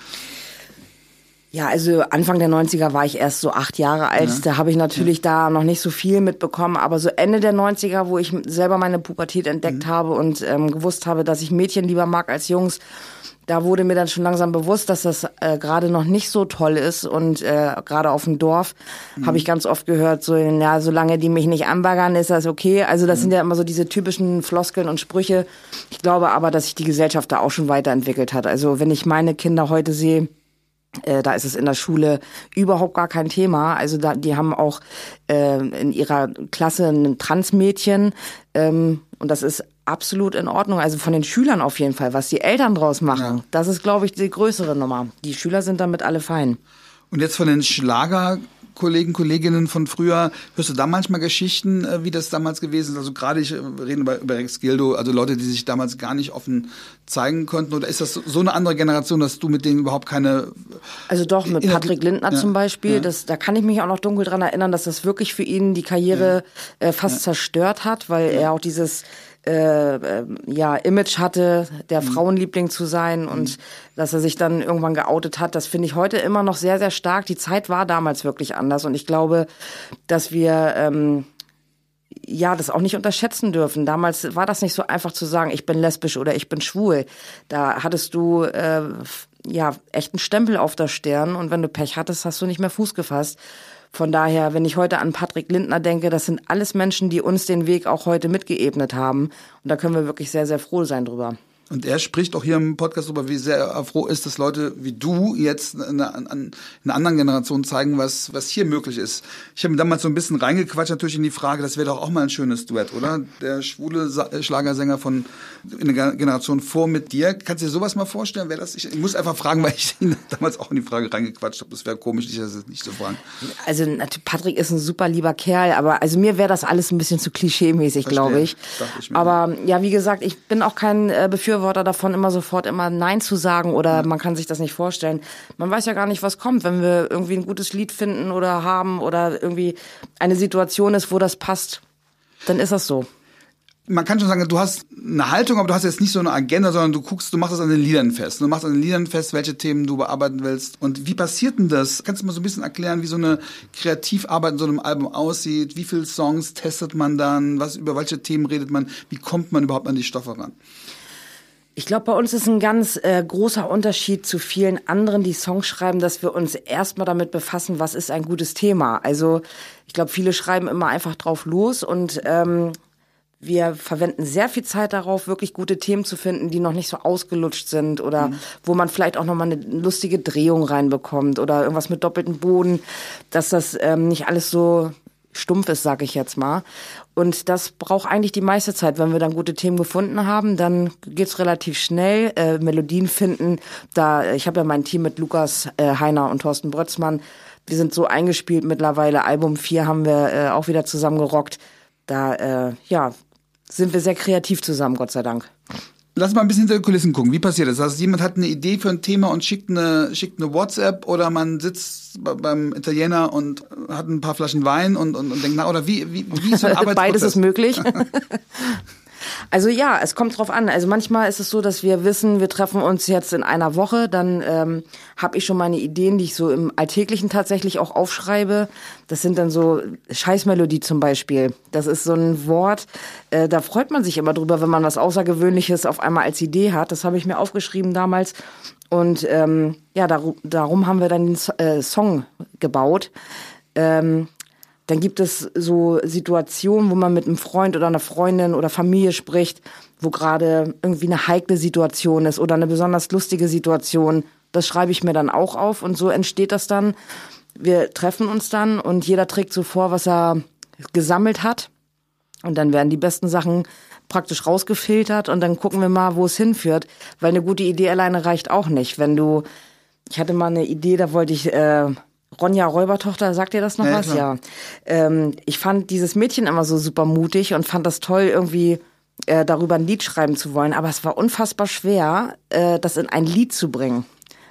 [1.51, 4.29] Ja, also Anfang der 90er war ich erst so acht Jahre alt.
[4.29, 4.35] Ja.
[4.43, 5.23] Da habe ich natürlich ja.
[5.23, 6.77] da noch nicht so viel mitbekommen.
[6.77, 9.89] Aber so Ende der 90er, wo ich selber meine Pubertät entdeckt mhm.
[9.89, 12.79] habe und ähm, gewusst habe, dass ich Mädchen lieber mag als Jungs,
[13.47, 16.77] da wurde mir dann schon langsam bewusst, dass das äh, gerade noch nicht so toll
[16.77, 17.03] ist.
[17.05, 18.75] Und äh, gerade auf dem Dorf
[19.15, 19.25] mhm.
[19.25, 22.83] habe ich ganz oft gehört, so, ja, solange die mich nicht anbaggern, ist das okay.
[22.83, 23.21] Also das mhm.
[23.23, 25.47] sind ja immer so diese typischen Floskeln und Sprüche.
[25.89, 28.45] Ich glaube aber, dass sich die Gesellschaft da auch schon weiterentwickelt hat.
[28.45, 30.27] Also wenn ich meine Kinder heute sehe,
[31.04, 32.19] äh, da ist es in der Schule
[32.56, 33.75] überhaupt gar kein Thema.
[33.75, 34.82] Also da, die haben auch
[35.30, 38.13] äh, in ihrer Klasse ein Transmädchen
[38.54, 40.80] ähm, und das ist absolut in Ordnung.
[40.80, 42.13] Also von den Schülern auf jeden Fall.
[42.13, 43.43] Was die Eltern draus machen, ja.
[43.52, 45.08] das ist, glaube ich, die größere Nummer.
[45.23, 46.58] Die Schüler sind damit alle fein.
[47.12, 48.38] Und jetzt von den Schlager
[48.80, 52.98] Kollegen, Kolleginnen von früher, hörst du da manchmal Geschichten, äh, wie das damals gewesen ist?
[52.98, 56.15] Also gerade ich äh, rede über, über Rex Gildo, also Leute, die sich damals gar
[56.15, 56.72] nicht offen
[57.06, 57.74] zeigen konnten.
[57.74, 60.48] Oder ist das so eine andere Generation, dass du mit denen überhaupt keine...
[61.08, 63.00] Also doch, mit Patrick Lindner ja, zum Beispiel, ja.
[63.00, 65.74] das, da kann ich mich auch noch dunkel dran erinnern, dass das wirklich für ihn
[65.74, 66.44] die Karriere
[66.82, 66.88] ja.
[66.88, 69.04] äh, fast zerstört hat, weil er auch dieses
[69.45, 72.06] äh, ja Image hatte, der mhm.
[72.06, 73.62] Frauenliebling zu sein und mhm.
[73.95, 76.91] dass er sich dann irgendwann geoutet hat, das finde ich heute immer noch sehr sehr
[76.91, 77.25] stark.
[77.25, 79.47] Die Zeit war damals wirklich anders und ich glaube,
[80.08, 81.25] dass wir ähm,
[82.25, 83.86] ja, das auch nicht unterschätzen dürfen.
[83.86, 87.06] Damals war das nicht so einfach zu sagen, ich bin lesbisch oder ich bin schwul.
[87.47, 88.82] Da hattest du äh,
[89.45, 92.60] ja echt einen Stempel auf der Stirn und wenn du Pech hattest, hast du nicht
[92.60, 93.39] mehr Fuß gefasst.
[93.91, 97.45] Von daher, wenn ich heute an Patrick Lindner denke, das sind alles Menschen, die uns
[97.45, 99.25] den Weg auch heute mitgeebnet haben.
[99.63, 101.36] Und da können wir wirklich sehr, sehr froh sein drüber.
[101.69, 104.73] Und er spricht auch hier im Podcast darüber, wie sehr er froh ist, dass Leute
[104.77, 106.51] wie du jetzt in einer, in
[106.84, 109.23] einer anderen Generation zeigen, was, was hier möglich ist.
[109.55, 112.01] Ich habe mir damals so ein bisschen reingequatscht natürlich in die Frage, das wäre doch
[112.01, 113.21] auch mal ein schönes Duett, oder?
[113.41, 114.10] Der schwule
[114.41, 115.25] Schlagersänger von
[115.77, 117.36] in der Generation vor mit dir.
[117.36, 118.49] Kannst du dir sowas mal vorstellen?
[118.49, 118.73] Wäre das?
[118.73, 121.69] Ich muss einfach fragen, weil ich ihn damals auch in die Frage reingequatscht habe.
[121.69, 123.17] Das wäre komisch, dich das nicht zu fragen.
[123.67, 123.86] Also
[124.25, 127.29] Patrick ist ein super lieber Kerl, aber also mir wäre das alles ein bisschen zu
[127.29, 128.55] klischee-mäßig, glaube ich.
[128.99, 132.89] ich aber ja, wie gesagt, ich bin auch kein äh, Befürworter davon, immer sofort immer
[132.89, 135.22] Nein zu sagen oder man kann sich das nicht vorstellen.
[135.58, 138.63] Man weiß ja gar nicht, was kommt, wenn wir irgendwie ein gutes Lied finden oder
[138.63, 139.76] haben oder irgendwie
[140.19, 141.82] eine Situation ist, wo das passt.
[142.45, 143.06] Dann ist das so
[143.89, 146.32] man kann schon sagen, du hast eine Haltung, aber du hast jetzt nicht so eine
[146.32, 148.39] Agenda, sondern du guckst, du machst das an den Liedern fest.
[148.39, 150.80] Du machst an den Liedern fest, welche Themen du bearbeiten willst.
[150.80, 152.04] Und wie passiert denn das?
[152.04, 153.39] Kannst du mal so ein bisschen erklären, wie so eine
[153.74, 155.76] Kreativarbeit in so einem Album aussieht?
[155.76, 157.60] Wie viele Songs testet man dann?
[157.60, 158.89] Was, über welche Themen redet man?
[159.10, 160.52] Wie kommt man überhaupt an die Stoffe ran?
[161.80, 165.65] Ich glaube, bei uns ist ein ganz äh, großer Unterschied zu vielen anderen, die Songs
[165.65, 168.98] schreiben, dass wir uns erstmal damit befassen, was ist ein gutes Thema.
[168.98, 169.44] Also
[169.88, 172.74] ich glaube, viele schreiben immer einfach drauf los und ähm,
[173.39, 176.98] wir verwenden sehr viel Zeit darauf, wirklich gute Themen zu finden, die noch nicht so
[176.98, 178.39] ausgelutscht sind oder mhm.
[178.62, 182.82] wo man vielleicht auch noch mal eine lustige Drehung reinbekommt oder irgendwas mit doppeltem Boden,
[183.30, 184.92] dass das ähm, nicht alles so
[185.39, 186.63] stumpf ist, sag ich jetzt mal.
[187.15, 188.97] Und das braucht eigentlich die meiste Zeit.
[188.97, 192.32] Wenn wir dann gute Themen gefunden haben, dann geht's relativ schnell.
[192.36, 193.60] Äh, Melodien finden.
[193.93, 197.21] Da ich habe ja mein Team mit Lukas äh, Heiner und Thorsten Brötzmann.
[197.65, 199.25] Wir sind so eingespielt mittlerweile.
[199.25, 201.60] Album 4 haben wir äh, auch wieder zusammen gerockt.
[202.06, 203.13] Da äh, ja
[203.69, 205.49] sind wir sehr kreativ zusammen, Gott sei Dank.
[206.19, 207.32] Lass mal ein bisschen hinter die Kulissen gucken.
[207.32, 207.79] Wie passiert das?
[207.79, 211.29] Also jemand hat eine Idee für ein Thema und schickt eine, schickt eine WhatsApp oder
[211.29, 215.69] man sitzt beim Italiener und hat ein paar Flaschen Wein und, und, und denkt, na,
[215.69, 216.95] oder wie, wie, wie ist so ein Arbeitsprozess?
[216.95, 217.82] Beides ist möglich.
[219.52, 220.70] Also ja, es kommt drauf an.
[220.70, 224.10] Also manchmal ist es so, dass wir wissen, wir treffen uns jetzt in einer Woche,
[224.10, 224.84] dann ähm,
[225.18, 228.70] habe ich schon meine Ideen, die ich so im Alltäglichen tatsächlich auch aufschreibe.
[229.08, 231.54] Das sind dann so Scheißmelodie zum Beispiel.
[231.72, 232.86] Das ist so ein Wort,
[233.32, 236.74] äh, da freut man sich immer drüber, wenn man was Außergewöhnliches auf einmal als Idee
[236.74, 236.92] hat.
[236.92, 238.34] Das habe ich mir aufgeschrieben damals.
[238.89, 242.26] Und ähm, ja, darum, darum haben wir dann den äh, Song
[242.60, 243.12] gebaut.
[243.76, 244.28] Ähm,
[244.89, 249.12] dann gibt es so Situationen, wo man mit einem Freund oder einer Freundin oder Familie
[249.12, 249.62] spricht,
[249.99, 254.23] wo gerade irgendwie eine heikle Situation ist oder eine besonders lustige Situation.
[254.52, 256.95] Das schreibe ich mir dann auch auf und so entsteht das dann.
[257.54, 260.41] Wir treffen uns dann und jeder trägt so vor, was er
[260.91, 261.69] gesammelt hat.
[262.41, 263.67] Und dann werden die besten Sachen
[264.08, 266.88] praktisch rausgefiltert und dann gucken wir mal, wo es hinführt.
[267.19, 268.97] Weil eine gute Idee alleine reicht auch nicht.
[268.97, 269.43] Wenn du,
[270.10, 271.93] ich hatte mal eine Idee, da wollte ich äh,
[272.41, 274.12] Ronja Räubertochter, sagt ihr das noch ja, was?
[274.12, 274.36] Klar.
[274.36, 275.06] Ja.
[275.08, 278.80] Ähm, ich fand dieses Mädchen immer so super mutig und fand das toll, irgendwie
[279.25, 280.73] äh, darüber ein Lied schreiben zu wollen.
[280.73, 284.06] Aber es war unfassbar schwer, äh, das in ein Lied zu bringen.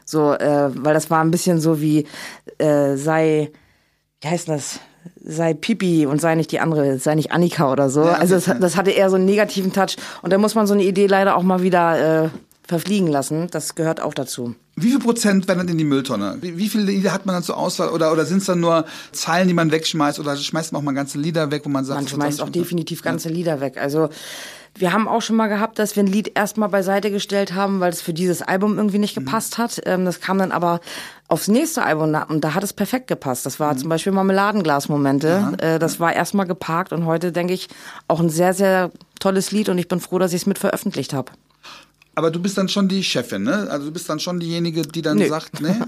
[0.05, 2.07] So, äh, weil das war ein bisschen so wie
[2.59, 3.51] äh, sei,
[4.20, 4.81] wie heißt das?
[5.22, 8.05] sei Pipi und sei nicht die andere, sei nicht Annika oder so.
[8.05, 9.96] Ja, also das, das, hatte eher so einen negativen Touch.
[10.22, 12.29] Und da muss man so eine Idee leider auch mal wieder äh,
[12.68, 13.48] verfliegen lassen.
[13.50, 14.54] Das gehört auch dazu.
[14.76, 16.37] Wie viel Prozent werden dann in die Mülltonne?
[16.40, 17.88] Wie, wie viele Lieder hat man dann zur Auswahl?
[17.88, 20.20] Oder, oder sind es dann nur Zeilen, die man wegschmeißt?
[20.20, 22.00] Oder schmeißt man auch mal ganze Lieder weg, wo man sagt...
[22.00, 23.35] Man schmeißt auch definitiv ganze ja.
[23.35, 23.78] Lieder weg.
[23.78, 24.11] Also
[24.76, 27.90] wir haben auch schon mal gehabt, dass wir ein Lied erstmal beiseite gestellt haben, weil
[27.90, 29.24] es für dieses Album irgendwie nicht mhm.
[29.24, 29.62] gepasst mhm.
[29.62, 29.81] hat.
[29.87, 30.81] Ähm, das kam dann aber
[31.26, 33.46] aufs nächste Album und da hat es perfekt gepasst.
[33.46, 33.78] Das war mhm.
[33.78, 35.28] zum Beispiel Marmeladenglas-Momente.
[35.61, 35.74] Ja.
[35.74, 37.68] Äh, das war erstmal geparkt und heute denke ich
[38.07, 41.12] auch ein sehr, sehr tolles Lied und ich bin froh, dass ich es mit veröffentlicht
[41.12, 41.33] habe.
[42.18, 43.68] Aber du bist dann schon die Chefin, ne?
[43.70, 45.28] Also du bist dann schon diejenige, die dann Nö.
[45.28, 45.78] sagt, ne?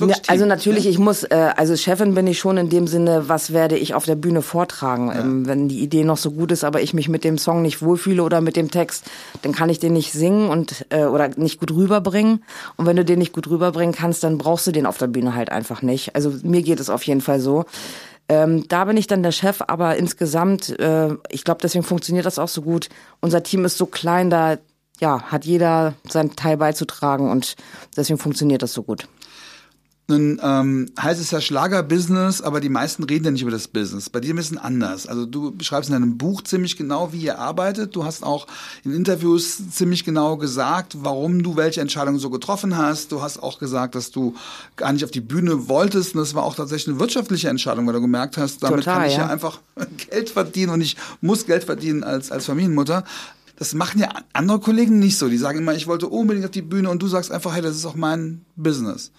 [0.00, 0.90] Ja, also natürlich, ja?
[0.90, 4.04] ich muss, äh, also Chefin bin ich schon in dem Sinne, was werde ich auf
[4.04, 5.08] der Bühne vortragen?
[5.08, 5.20] Ja.
[5.20, 7.80] Ähm, wenn die Idee noch so gut ist, aber ich mich mit dem Song nicht
[7.80, 9.04] wohlfühle oder mit dem Text,
[9.40, 12.44] dann kann ich den nicht singen und äh, oder nicht gut rüberbringen.
[12.76, 15.34] Und wenn du den nicht gut rüberbringen kannst, dann brauchst du den auf der Bühne
[15.34, 16.14] halt einfach nicht.
[16.14, 17.64] Also mir geht es auf jeden Fall so.
[18.28, 22.38] Ähm, da bin ich dann der Chef, aber insgesamt, äh, ich glaube, deswegen funktioniert das
[22.38, 22.90] auch so gut.
[23.20, 24.58] Unser Team ist so klein, da
[25.00, 27.56] ja, hat jeder seinen Teil beizutragen und
[27.96, 29.08] deswegen funktioniert das so gut.
[30.10, 34.08] Nun ähm, heißt es ja Schlagerbusiness, aber die meisten reden ja nicht über das Business.
[34.08, 35.06] Bei dir ein bisschen anders.
[35.06, 37.94] Also du beschreibst in deinem Buch ziemlich genau, wie ihr arbeitet.
[37.94, 38.46] Du hast auch
[38.84, 43.12] in Interviews ziemlich genau gesagt, warum du welche Entscheidungen so getroffen hast.
[43.12, 44.34] Du hast auch gesagt, dass du
[44.76, 46.14] gar nicht auf die Bühne wolltest.
[46.14, 49.08] Und das war auch tatsächlich eine wirtschaftliche Entscheidung, weil du gemerkt hast, damit Total, kann
[49.08, 49.24] ich ja.
[49.24, 49.60] ja einfach
[50.10, 53.04] Geld verdienen und ich muss Geld verdienen als, als Familienmutter.
[53.58, 55.28] Das machen ja andere Kollegen nicht so.
[55.28, 57.74] Die sagen immer, ich wollte unbedingt auf die Bühne und du sagst einfach, hey, das
[57.74, 59.10] ist auch mein Business.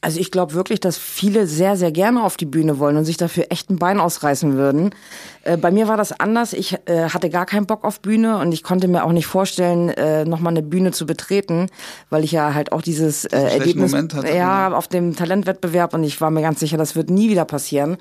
[0.00, 3.16] Also ich glaube wirklich, dass viele sehr, sehr gerne auf die Bühne wollen und sich
[3.16, 4.94] dafür echt ein Bein ausreißen würden.
[5.44, 6.52] Äh, bei mir war das anders.
[6.52, 9.88] Ich äh, hatte gar keinen Bock auf Bühne und ich konnte mir auch nicht vorstellen,
[9.88, 11.68] äh, nochmal eine Bühne zu betreten,
[12.10, 14.76] weil ich ja halt auch dieses äh, Erlebnis Moment hatte, ja, genau.
[14.76, 17.96] auf dem Talentwettbewerb und ich war mir ganz sicher, das wird nie wieder passieren.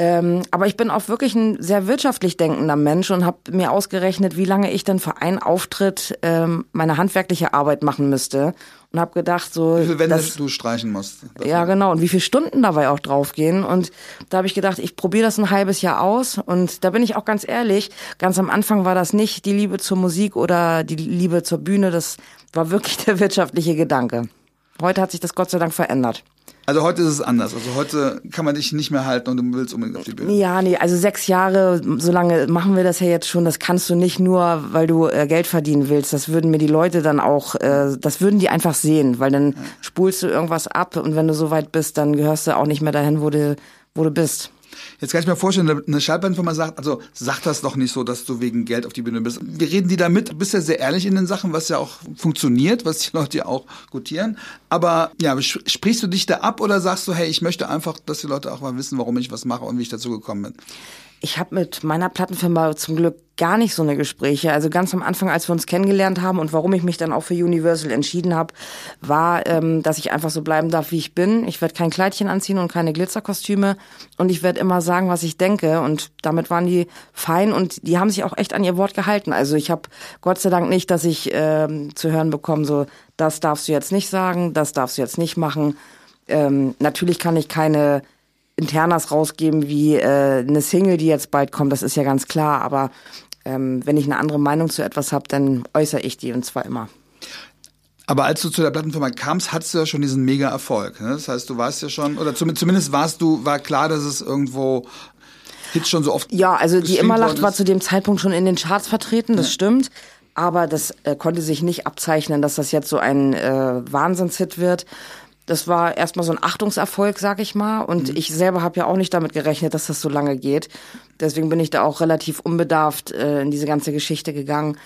[0.00, 4.34] Ähm, aber ich bin auch wirklich ein sehr wirtschaftlich denkender Mensch und habe mir ausgerechnet,
[4.34, 8.54] wie lange ich denn für einen Auftritt ähm, meine handwerkliche Arbeit machen müsste.
[8.92, 11.24] Und habe gedacht so wie viel Wände dass, du streichen musst?
[11.34, 11.50] Dafür.
[11.50, 11.92] ja genau.
[11.92, 13.62] Und wie viele Stunden dabei auch draufgehen.
[13.62, 13.92] Und
[14.30, 16.38] da habe ich gedacht ich probiere das ein halbes Jahr aus.
[16.38, 19.76] Und da bin ich auch ganz ehrlich ganz am Anfang war das nicht die Liebe
[19.76, 21.90] zur Musik oder die Liebe zur Bühne.
[21.90, 22.16] Das
[22.54, 24.30] war wirklich der wirtschaftliche Gedanke.
[24.80, 26.24] Heute hat sich das Gott sei Dank verändert
[26.70, 27.52] also heute ist es anders.
[27.52, 30.32] Also heute kann man dich nicht mehr halten und du willst unbedingt auf die Bühne.
[30.34, 33.44] Ja, nee, also sechs Jahre, so lange machen wir das ja jetzt schon.
[33.44, 36.12] Das kannst du nicht nur, weil du äh, Geld verdienen willst.
[36.12, 39.50] Das würden mir die Leute dann auch, äh, das würden die einfach sehen, weil dann
[39.50, 39.58] ja.
[39.80, 42.82] spulst du irgendwas ab und wenn du so weit bist, dann gehörst du auch nicht
[42.82, 43.56] mehr dahin, wo du,
[43.96, 44.52] wo du bist.
[45.00, 48.24] Jetzt kann ich mir vorstellen, eine Schallplattenfirma sagt, also sag das doch nicht so, dass
[48.24, 49.40] du wegen Geld auf die Bühne bist.
[49.42, 51.98] Wir reden die damit, du bist ja sehr ehrlich in den Sachen, was ja auch
[52.16, 54.38] funktioniert, was die Leute ja auch gutieren.
[54.68, 58.20] Aber ja, sprichst du dich da ab oder sagst du, hey, ich möchte einfach, dass
[58.20, 60.54] die Leute auch mal wissen, warum ich was mache und wie ich dazu gekommen bin?
[61.22, 64.52] Ich habe mit meiner Plattenfirma zum Glück gar nicht so eine Gespräche.
[64.52, 67.22] Also ganz am Anfang, als wir uns kennengelernt haben und warum ich mich dann auch
[67.22, 68.54] für Universal entschieden habe,
[69.00, 71.46] war, ähm, dass ich einfach so bleiben darf, wie ich bin.
[71.46, 73.76] Ich werde kein Kleidchen anziehen und keine Glitzerkostüme
[74.16, 75.80] und ich werde immer sagen, was ich denke.
[75.80, 79.32] Und damit waren die fein und die haben sich auch echt an ihr Wort gehalten.
[79.34, 79.82] Also ich habe
[80.22, 83.92] Gott sei Dank nicht, dass ich ähm, zu hören bekomme, so das darfst du jetzt
[83.92, 85.76] nicht sagen, das darfst du jetzt nicht machen.
[86.28, 88.02] Ähm, natürlich kann ich keine
[88.60, 92.60] Internas rausgeben wie äh, eine Single, die jetzt bald kommt, das ist ja ganz klar,
[92.60, 92.90] aber
[93.44, 96.66] ähm, wenn ich eine andere Meinung zu etwas habe, dann äußere ich die und zwar
[96.66, 96.88] immer.
[98.06, 101.00] Aber als du zu der Plattenfirma kamst, hattest du ja schon diesen Mega-Erfolg.
[101.00, 101.10] Ne?
[101.10, 104.84] Das heißt, du warst ja schon, oder zumindest warst du, war klar, dass es irgendwo
[105.72, 106.32] Hits schon so oft.
[106.32, 109.52] Ja, also die Immerlacht war zu dem Zeitpunkt schon in den Charts vertreten, das ja.
[109.52, 109.90] stimmt.
[110.34, 114.86] Aber das äh, konnte sich nicht abzeichnen, dass das jetzt so ein äh, Wahnsinnshit wird.
[115.50, 117.80] Das war erstmal so ein Achtungserfolg, sag ich mal.
[117.80, 118.16] Und mhm.
[118.16, 120.68] ich selber habe ja auch nicht damit gerechnet, dass das so lange geht.
[121.18, 124.78] Deswegen bin ich da auch relativ unbedarft äh, in diese ganze Geschichte gegangen.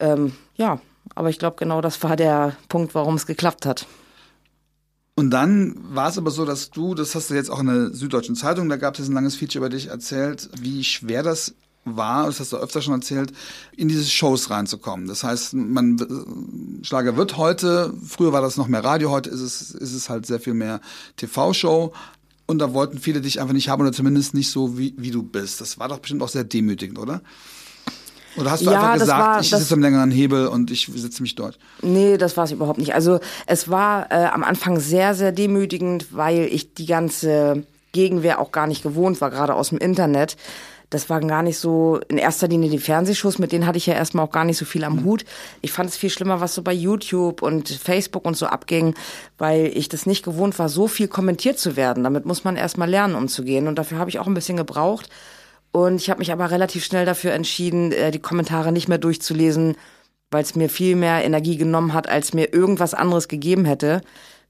[0.00, 0.80] Ähm, ja,
[1.14, 3.86] aber ich glaube, genau das war der Punkt, warum es geklappt hat.
[5.14, 7.90] Und dann war es aber so, dass du, das hast du jetzt auch in der
[7.90, 12.26] Süddeutschen Zeitung, da gab es ein langes Feature über dich erzählt, wie schwer das war,
[12.26, 13.32] das hast du öfter schon erzählt,
[13.76, 15.08] in diese Shows reinzukommen.
[15.08, 15.98] Das heißt, man
[16.82, 20.26] Schlager wird heute, früher war das noch mehr Radio, heute ist es, ist es halt
[20.26, 20.80] sehr viel mehr
[21.16, 21.92] TV-Show.
[22.46, 25.22] Und da wollten viele dich einfach nicht haben oder zumindest nicht so, wie, wie du
[25.22, 25.60] bist.
[25.60, 27.22] Das war doch bestimmt auch sehr demütigend, oder?
[28.36, 31.22] Oder hast du ja, einfach gesagt, war, ich sitze am längeren Hebel und ich sitze
[31.22, 31.58] mich dort?
[31.82, 32.94] Nee, das war es überhaupt nicht.
[32.94, 38.52] Also es war äh, am Anfang sehr, sehr demütigend, weil ich die ganze Gegenwehr auch
[38.52, 40.36] gar nicht gewohnt war, gerade aus dem Internet
[40.92, 43.94] das waren gar nicht so in erster Linie die Fernsehshows, mit denen hatte ich ja
[43.94, 45.24] erstmal auch gar nicht so viel am Hut.
[45.62, 48.94] Ich fand es viel schlimmer, was so bei YouTube und Facebook und so abging,
[49.38, 52.04] weil ich das nicht gewohnt war, so viel kommentiert zu werden.
[52.04, 53.68] Damit muss man erstmal lernen, umzugehen.
[53.68, 55.08] Und dafür habe ich auch ein bisschen gebraucht.
[55.70, 59.76] Und ich habe mich aber relativ schnell dafür entschieden, äh, die Kommentare nicht mehr durchzulesen,
[60.30, 64.02] weil es mir viel mehr Energie genommen hat, als mir irgendwas anderes gegeben hätte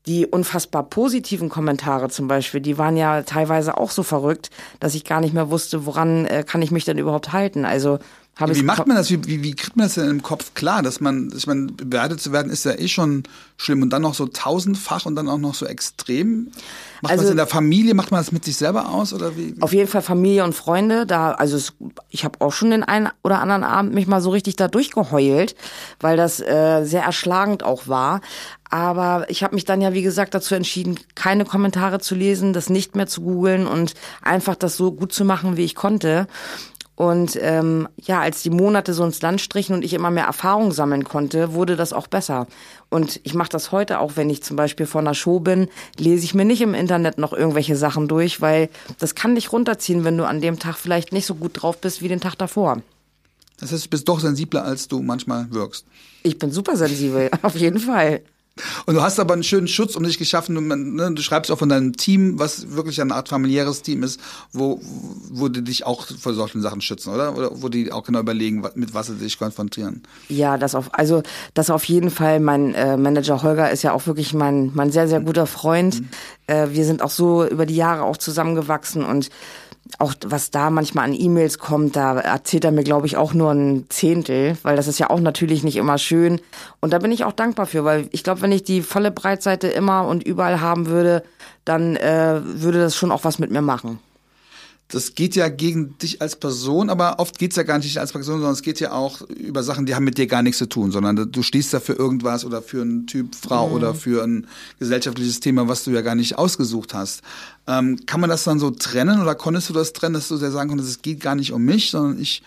[0.07, 5.05] die unfassbar positiven Kommentare zum Beispiel, die waren ja teilweise auch so verrückt, dass ich
[5.05, 7.65] gar nicht mehr wusste, woran äh, kann ich mich denn überhaupt halten.
[7.65, 7.99] Also
[8.37, 9.11] habe Wie macht man das?
[9.11, 12.21] Wie, wie, wie kriegt man das denn im Kopf klar, dass man, ich meine, bewertet
[12.21, 13.25] zu werden ist ja eh schon
[13.59, 16.51] schlimm und dann noch so tausendfach und dann auch noch so extrem?
[17.03, 17.95] Macht also, man das in der Familie?
[17.95, 19.55] Macht man das mit sich selber aus oder wie?
[19.61, 21.05] Auf jeden Fall Familie und Freunde.
[21.05, 21.75] Da, also es,
[22.09, 25.55] ich habe auch schon den einen oder anderen Abend mich mal so richtig da durchgeheult,
[26.01, 28.23] weil das äh, sehr erschlagend auch war.
[28.73, 32.71] Aber ich habe mich dann ja, wie gesagt, dazu entschieden, keine Kommentare zu lesen, das
[32.71, 33.93] nicht mehr zu googeln und
[34.23, 36.27] einfach das so gut zu machen, wie ich konnte.
[37.03, 40.71] Und ähm, ja, als die Monate so ins Land strichen und ich immer mehr Erfahrung
[40.71, 42.47] sammeln konnte, wurde das auch besser.
[42.91, 45.67] Und ich mache das heute auch, wenn ich zum Beispiel vor einer Show bin,
[45.99, 48.69] lese ich mir nicht im Internet noch irgendwelche Sachen durch, weil
[49.01, 52.03] das kann dich runterziehen, wenn du an dem Tag vielleicht nicht so gut drauf bist
[52.03, 52.81] wie den Tag davor.
[53.59, 55.85] Das heißt, du bist doch sensibler, als du manchmal wirkst.
[56.23, 58.21] Ich bin super sensibel, auf jeden Fall.
[58.87, 60.57] Und du hast aber einen schönen Schutz um dich geschaffen.
[60.57, 64.03] Und man, ne, du schreibst auch von deinem Team, was wirklich eine Art familiäres Team
[64.03, 64.21] ist,
[64.53, 64.81] wo,
[65.31, 67.37] wo die dich auch vor solchen Sachen schützen, oder?
[67.37, 70.03] Oder wo die auch genau überlegen, mit was sie dich konfrontieren.
[70.29, 71.23] Ja, das auf, also
[71.55, 72.41] das auf jeden Fall.
[72.41, 76.01] Mein äh, Manager Holger ist ja auch wirklich mein, mein sehr, sehr guter Freund.
[76.01, 76.09] Mhm.
[76.47, 79.31] Äh, wir sind auch so über die Jahre auch zusammengewachsen und
[79.99, 83.51] auch was da manchmal an E-Mails kommt, da erzählt er mir, glaube ich, auch nur
[83.51, 86.41] ein Zehntel, weil das ist ja auch natürlich nicht immer schön.
[86.81, 89.69] Und da bin ich auch dankbar für, weil ich glaube, wenn ich die volle Breitseite
[89.69, 91.23] immer und überall haben würde,
[91.65, 93.99] dann äh, würde das schon auch was mit mir machen
[94.93, 98.37] das geht ja gegen dich als Person, aber oft geht's ja gar nicht als Person,
[98.37, 100.93] sondern es geht ja auch über Sachen, die haben mit dir gar nichts zu tun,
[100.93, 103.75] sondern du stehst da für irgendwas oder für einen Typ Frau mhm.
[103.75, 104.47] oder für ein
[104.79, 107.23] gesellschaftliches Thema, was du ja gar nicht ausgesucht hast.
[107.67, 110.51] Ähm, kann man das dann so trennen oder konntest du das trennen, dass du sehr
[110.51, 112.43] sagen konntest, es geht gar nicht um mich, sondern ich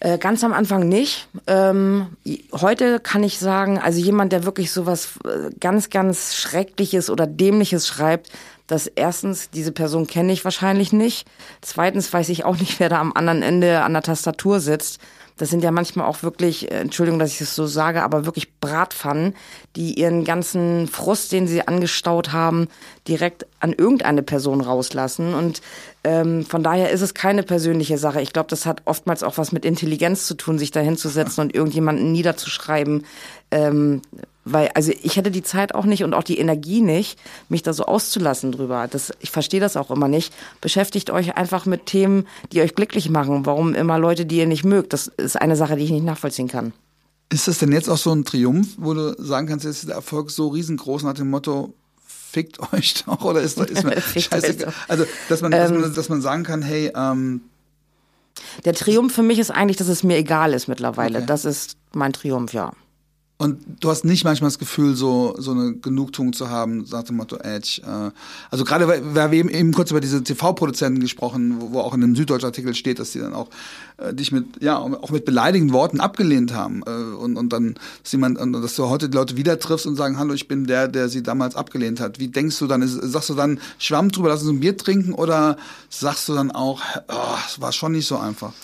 [0.00, 1.26] äh, Ganz am Anfang nicht.
[1.46, 2.08] Ähm,
[2.52, 7.88] heute kann ich sagen, also jemand, der wirklich sowas äh, ganz, ganz Schreckliches oder Dämliches
[7.88, 8.30] schreibt,
[8.66, 11.26] dass erstens, diese Person kenne ich wahrscheinlich nicht.
[11.60, 15.00] Zweitens weiß ich auch nicht, wer da am anderen Ende an der Tastatur sitzt.
[15.38, 18.58] Das sind ja manchmal auch wirklich, äh, Entschuldigung, dass ich es so sage, aber wirklich
[18.58, 19.34] Bratpfannen,
[19.76, 22.68] die ihren ganzen Frust, den sie angestaut haben,
[23.06, 25.34] direkt an irgendeine Person rauslassen.
[25.34, 25.60] Und
[26.04, 28.22] ähm, von daher ist es keine persönliche Sache.
[28.22, 31.54] Ich glaube, das hat oftmals auch was mit Intelligenz zu tun, sich da hinzusetzen und
[31.54, 33.04] irgendjemanden niederzuschreiben.
[33.50, 34.02] Ähm,
[34.44, 37.72] weil, also ich hätte die Zeit auch nicht und auch die Energie nicht, mich da
[37.72, 38.86] so auszulassen drüber.
[38.88, 40.32] Das, ich verstehe das auch immer nicht.
[40.60, 43.44] Beschäftigt euch einfach mit Themen, die euch glücklich machen.
[43.44, 44.92] Warum immer Leute, die ihr nicht mögt?
[44.92, 46.72] Das ist eine Sache, die ich nicht nachvollziehen kann.
[47.28, 49.96] Ist das denn jetzt auch so ein Triumph, wo du sagen kannst, jetzt ist der
[49.96, 51.74] Erfolg so riesengroß nach dem Motto,
[52.36, 54.70] fickt euch doch oder ist, ist man scheiße.
[54.88, 55.94] Also, dass man, dass, man, ähm.
[55.94, 57.40] dass man sagen kann, hey, ähm,
[58.66, 61.18] der Triumph für mich ist eigentlich, dass es mir egal ist mittlerweile.
[61.18, 61.26] Okay.
[61.26, 62.72] Das ist mein Triumph, ja.
[63.38, 67.16] Und du hast nicht manchmal das Gefühl, so, so eine Genugtuung zu haben, sagt dem
[67.16, 67.82] Motto, Edge.
[67.84, 68.10] Äh,
[68.50, 72.16] also gerade, weil, wir eben, kurz über diese TV-Produzenten gesprochen, wo, wo auch in einem
[72.16, 73.50] Süddeutsch-Artikel steht, dass die dann auch
[73.98, 76.82] äh, dich mit, ja, auch mit beleidigenden Worten abgelehnt haben.
[76.86, 80.18] Äh, und, und dann, dass jemand, dass du heute die Leute wieder triffst und sagen,
[80.18, 82.18] hallo, ich bin der, der sie damals abgelehnt hat.
[82.18, 82.80] Wie denkst du dann?
[82.80, 85.58] Ist, sagst du dann, Schwamm drüber, lass uns ein Bier trinken oder
[85.90, 88.54] sagst du dann auch, oh, es war schon nicht so einfach?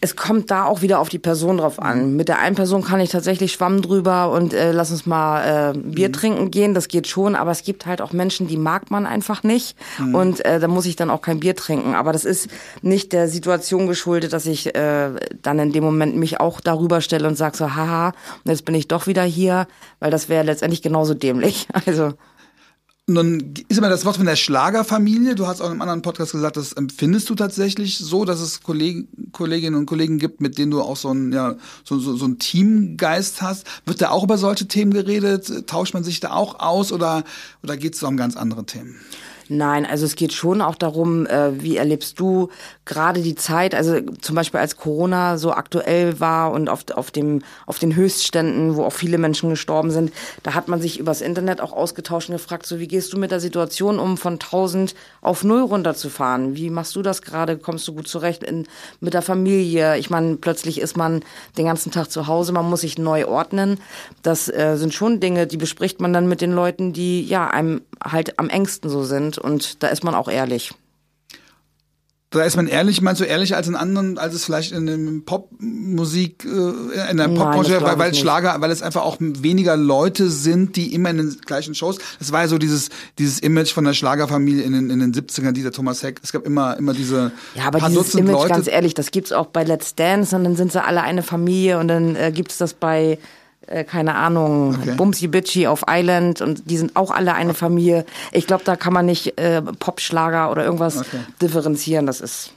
[0.00, 2.10] Es kommt da auch wieder auf die Person drauf an.
[2.10, 2.16] Mhm.
[2.16, 5.78] Mit der einen Person kann ich tatsächlich Schwamm drüber und äh, lass uns mal äh,
[5.78, 6.12] Bier mhm.
[6.12, 9.42] trinken gehen, das geht schon, aber es gibt halt auch Menschen, die mag man einfach
[9.42, 10.14] nicht mhm.
[10.14, 11.94] und äh, da muss ich dann auch kein Bier trinken.
[11.94, 12.48] Aber das ist
[12.82, 15.10] nicht der Situation geschuldet, dass ich äh,
[15.42, 18.12] dann in dem Moment mich auch darüber stelle und sag so, haha,
[18.44, 19.66] jetzt bin ich doch wieder hier,
[20.00, 21.68] weil das wäre letztendlich genauso dämlich.
[21.86, 22.14] Also
[23.06, 25.34] nun ist immer das Wort von der Schlagerfamilie.
[25.34, 28.62] Du hast auch in einem anderen Podcast gesagt, das empfindest du tatsächlich so, dass es
[28.62, 32.24] Kollegen, Kolleginnen und Kollegen gibt, mit denen du auch so ein, ja, so, so, so
[32.24, 33.66] ein Teamgeist hast.
[33.84, 35.66] Wird da auch über solche Themen geredet?
[35.66, 37.24] Tauscht man sich da auch aus oder,
[37.62, 38.96] oder geht es um ganz andere Themen?
[39.48, 42.48] Nein, also es geht schon auch darum, äh, wie erlebst du
[42.84, 47.42] gerade die Zeit, also zum Beispiel als Corona so aktuell war und auf, auf, dem,
[47.66, 51.60] auf den Höchstständen, wo auch viele Menschen gestorben sind, da hat man sich übers Internet
[51.60, 55.42] auch ausgetauscht und gefragt, so wie gehst du mit der Situation um, von 1000 auf
[55.42, 56.56] null runterzufahren?
[56.56, 57.56] Wie machst du das gerade?
[57.56, 58.66] Kommst du gut zurecht in,
[59.00, 59.96] mit der Familie?
[59.96, 61.22] Ich meine, plötzlich ist man
[61.56, 63.80] den ganzen Tag zu Hause, man muss sich neu ordnen.
[64.22, 67.80] Das äh, sind schon Dinge, die bespricht man dann mit den Leuten, die ja einem
[68.02, 70.74] halt am engsten so sind sind und da ist man auch ehrlich.
[72.34, 74.98] Da ist man ehrlich, meinst du ehrlicher als in anderen, als es vielleicht in der
[75.24, 80.74] Popmusik, äh, in der Popbranche, weil, weil Schlager, weil es einfach auch weniger Leute sind,
[80.74, 81.98] die immer in den gleichen Shows.
[82.18, 85.52] Das war ja so dieses, dieses Image von der Schlagerfamilie in den, in den 70ern,
[85.52, 86.20] dieser Thomas Heck.
[86.24, 87.30] Es gab immer, immer diese.
[87.54, 88.48] Ja, aber dieses Dutzend Image, Leute.
[88.48, 91.78] ganz ehrlich, das gibt's auch bei Let's Dance und dann sind sie alle eine Familie
[91.78, 93.18] und dann äh, gibt's das bei
[93.66, 94.94] äh, keine Ahnung, okay.
[94.96, 98.04] Bumsy Bitchy auf Island und die sind auch alle eine Familie.
[98.32, 101.20] Ich glaube, da kann man nicht äh, Popschlager oder irgendwas okay.
[101.40, 102.06] differenzieren.
[102.06, 102.52] Das ist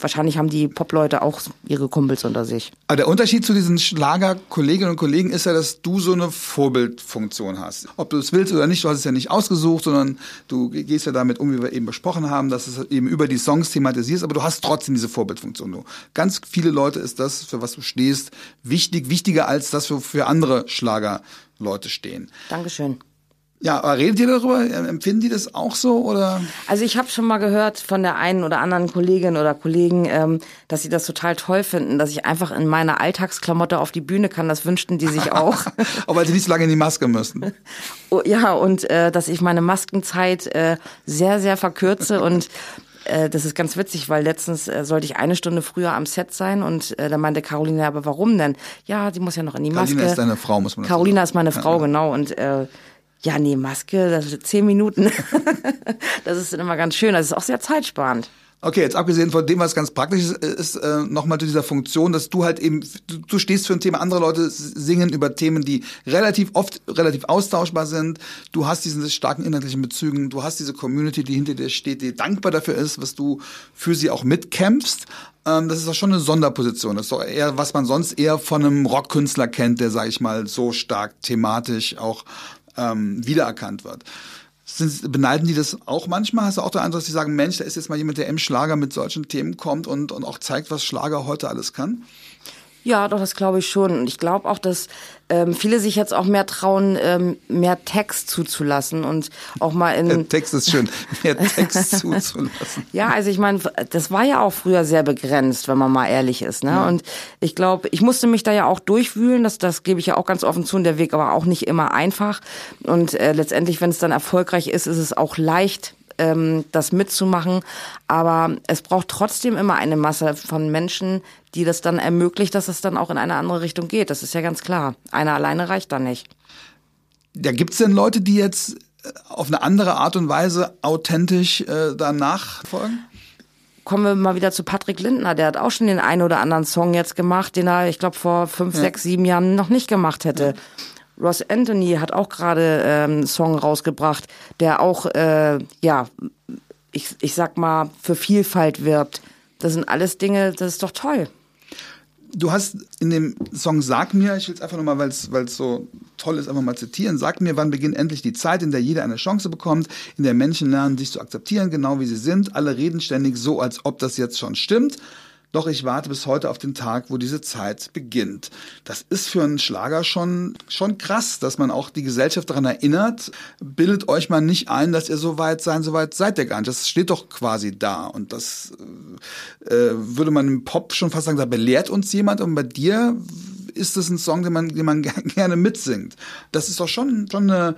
[0.00, 2.72] Wahrscheinlich haben die Popleute auch ihre Kumpels unter sich.
[2.86, 7.58] Aber der Unterschied zu diesen Schlager-Kolleginnen und Kollegen ist ja, dass du so eine Vorbildfunktion
[7.58, 7.88] hast.
[7.96, 11.06] Ob du es willst oder nicht, du hast es ja nicht ausgesucht, sondern du gehst
[11.06, 14.24] ja damit um, wie wir eben besprochen haben, dass es eben über die Songs thematisierst,
[14.24, 15.72] aber du hast trotzdem diese Vorbildfunktion.
[15.72, 15.84] Du.
[16.14, 18.30] Ganz viele Leute ist das, für was du stehst,
[18.62, 22.30] wichtig, wichtiger als das, für andere Schlagerleute stehen.
[22.48, 22.98] Dankeschön.
[23.60, 24.60] Ja, aber redet ihr darüber?
[24.60, 26.40] Empfinden die das auch so oder?
[26.68, 30.40] Also ich habe schon mal gehört von der einen oder anderen Kollegin oder Kollegen, ähm,
[30.68, 34.28] dass sie das total toll finden, dass ich einfach in meiner Alltagsklamotte auf die Bühne
[34.28, 34.48] kann.
[34.48, 35.66] Das wünschten die sich auch.
[36.06, 37.52] weil sie nicht so lange in die Maske müssen.
[38.10, 42.48] Oh, ja, und äh, dass ich meine Maskenzeit äh, sehr, sehr verkürze und
[43.04, 46.32] äh, das ist ganz witzig, weil letztens äh, sollte ich eine Stunde früher am Set
[46.32, 48.56] sein und äh, da meinte Caroline, aber warum denn?
[48.86, 49.96] Ja, sie muss ja noch in die Maske.
[49.96, 50.88] Carolina ist deine Frau, muss man sagen.
[50.88, 52.14] Carolina ist meine Frau, ja, genau.
[52.14, 52.66] Und äh,
[53.22, 55.10] ja, nee, Maske, das sind zehn Minuten.
[56.24, 57.14] das ist immer ganz schön.
[57.14, 58.28] Das ist auch sehr zeitsparend.
[58.60, 62.10] Okay, jetzt abgesehen von dem, was ganz praktisch ist, ist äh, nochmal zu dieser Funktion,
[62.12, 65.64] dass du halt eben, du, du stehst für ein Thema, andere Leute singen über Themen,
[65.64, 68.18] die relativ oft relativ austauschbar sind.
[68.50, 72.16] Du hast diesen starken inhaltlichen Bezügen, du hast diese Community, die hinter dir steht, die
[72.16, 73.40] dankbar dafür ist, was du
[73.74, 75.06] für sie auch mitkämpfst.
[75.46, 76.96] Ähm, das ist doch schon eine Sonderposition.
[76.96, 80.20] Das ist doch eher, was man sonst eher von einem Rockkünstler kennt, der, sag ich
[80.20, 82.24] mal, so stark thematisch auch
[82.78, 84.04] ähm, wiedererkannt wird.
[84.64, 86.44] Sind, beneiden die das auch manchmal?
[86.44, 88.26] Hast du auch den Eindruck, dass sie sagen, Mensch, da ist jetzt mal jemand, der
[88.26, 92.02] im Schlager mit solchen Themen kommt und, und auch zeigt, was Schlager heute alles kann?
[92.88, 93.90] Ja, doch, das glaube ich schon.
[94.00, 94.88] Und ich glaube auch, dass
[95.28, 99.28] ähm, viele sich jetzt auch mehr trauen, ähm, mehr Text zuzulassen und
[99.60, 100.08] auch mal in.
[100.08, 100.88] Der Text ist schön,
[101.22, 102.50] mehr Text zuzulassen.
[102.92, 103.60] Ja, also ich meine,
[103.90, 106.64] das war ja auch früher sehr begrenzt, wenn man mal ehrlich ist.
[106.64, 106.70] Ne?
[106.70, 106.88] Ja.
[106.88, 107.02] Und
[107.40, 110.24] ich glaube, ich musste mich da ja auch durchwühlen, das, das gebe ich ja auch
[110.24, 112.40] ganz offen zu, und der Weg aber auch nicht immer einfach.
[112.84, 117.60] Und äh, letztendlich, wenn es dann erfolgreich ist, ist es auch leicht, ähm, das mitzumachen.
[118.06, 121.22] Aber es braucht trotzdem immer eine Masse von Menschen,
[121.54, 124.10] die das dann ermöglicht, dass es dann auch in eine andere Richtung geht.
[124.10, 124.94] Das ist ja ganz klar.
[125.10, 126.28] Einer alleine reicht da nicht.
[127.34, 131.94] Ja, gibt's denn Leute, die jetzt äh, auf eine andere Art und Weise authentisch äh,
[131.96, 132.98] danach folgen?
[133.88, 135.34] kommen wir mal wieder zu Patrick Lindner.
[135.34, 138.18] Der hat auch schon den einen oder anderen Song jetzt gemacht, den er, ich glaube,
[138.18, 138.80] vor fünf, ja.
[138.82, 140.44] sechs, sieben Jahren noch nicht gemacht hätte.
[140.44, 140.52] Ja.
[141.20, 144.26] Ross Anthony hat auch gerade ähm, einen Song rausgebracht,
[144.60, 146.08] der auch, äh, ja,
[146.92, 149.20] ich, ich sag mal, für Vielfalt wirbt.
[149.58, 151.28] Das sind alles Dinge, das ist doch toll.
[152.34, 155.88] Du hast in dem Song Sag mir, ich will es einfach nochmal, weil es so
[156.18, 159.02] toll ist, einfach mal zitieren, Sag mir, wann beginnt endlich die Zeit, in der jeder
[159.02, 159.88] eine Chance bekommt,
[160.18, 162.54] in der Menschen lernen, sich zu akzeptieren, genau wie sie sind.
[162.54, 164.98] Alle reden ständig so, als ob das jetzt schon stimmt.
[165.50, 168.50] Doch ich warte bis heute auf den Tag, wo diese Zeit beginnt.
[168.84, 173.32] Das ist für einen Schlager schon, schon krass, dass man auch die Gesellschaft daran erinnert.
[173.58, 176.60] Bildet euch mal nicht ein, dass ihr so weit sein, so weit seid ihr gar
[176.60, 176.68] nicht.
[176.68, 178.06] Das steht doch quasi da.
[178.06, 178.72] Und das
[179.64, 182.42] äh, würde man im Pop schon fast sagen, da belehrt uns jemand.
[182.42, 183.16] Und bei dir
[183.74, 185.02] ist es ein Song, den man, den man
[185.34, 186.16] gerne mitsingt.
[186.52, 187.76] Das ist doch schon, schon eine,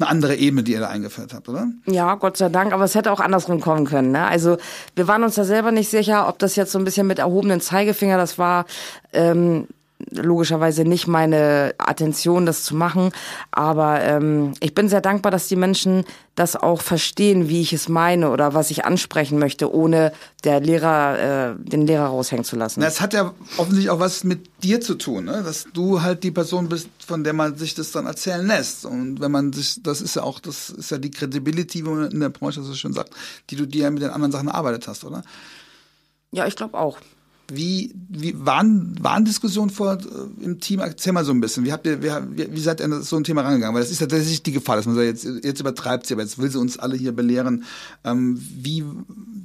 [0.00, 1.68] eine andere Ebene, die ihr da eingeführt habt, oder?
[1.86, 4.12] Ja, Gott sei Dank, aber es hätte auch andersrum kommen können.
[4.12, 4.24] Ne?
[4.24, 4.56] Also
[4.94, 7.60] wir waren uns da selber nicht sicher, ob das jetzt so ein bisschen mit erhobenen
[7.60, 8.66] Zeigefinger, das war
[9.12, 9.66] ähm,
[10.10, 13.12] logischerweise nicht meine Attention, das zu machen.
[13.50, 17.88] Aber ähm, ich bin sehr dankbar, dass die Menschen das auch verstehen, wie ich es
[17.88, 20.12] meine oder was ich ansprechen möchte, ohne
[20.44, 22.80] der Lehrer, äh, den Lehrer raushängen zu lassen.
[22.80, 25.42] Das hat ja offensichtlich auch was mit dir zu tun, ne?
[25.44, 28.86] dass du halt die Person bist, von der man sich das dann erzählen lässt.
[28.86, 32.10] Und wenn man sich, das ist ja auch, das ist ja die Credibility, wie man
[32.10, 33.12] in der Branche so schön sagt,
[33.50, 35.22] die du dir ja mit den anderen Sachen erarbeitet hast, oder?
[36.32, 36.98] Ja, ich glaube auch.
[37.52, 40.80] Wie, wie waren, waren Diskussionen vor äh, im Team?
[40.80, 41.64] Erzähl mal so ein bisschen.
[41.64, 43.74] Wie habt ihr, wie, wie seid ihr an so ein Thema rangegangen?
[43.74, 46.38] Weil das ist tatsächlich die Gefahr, dass man sagt, jetzt, jetzt übertreibt sie, aber jetzt
[46.38, 47.64] will sie uns alle hier belehren.
[48.04, 48.84] Ähm, wie,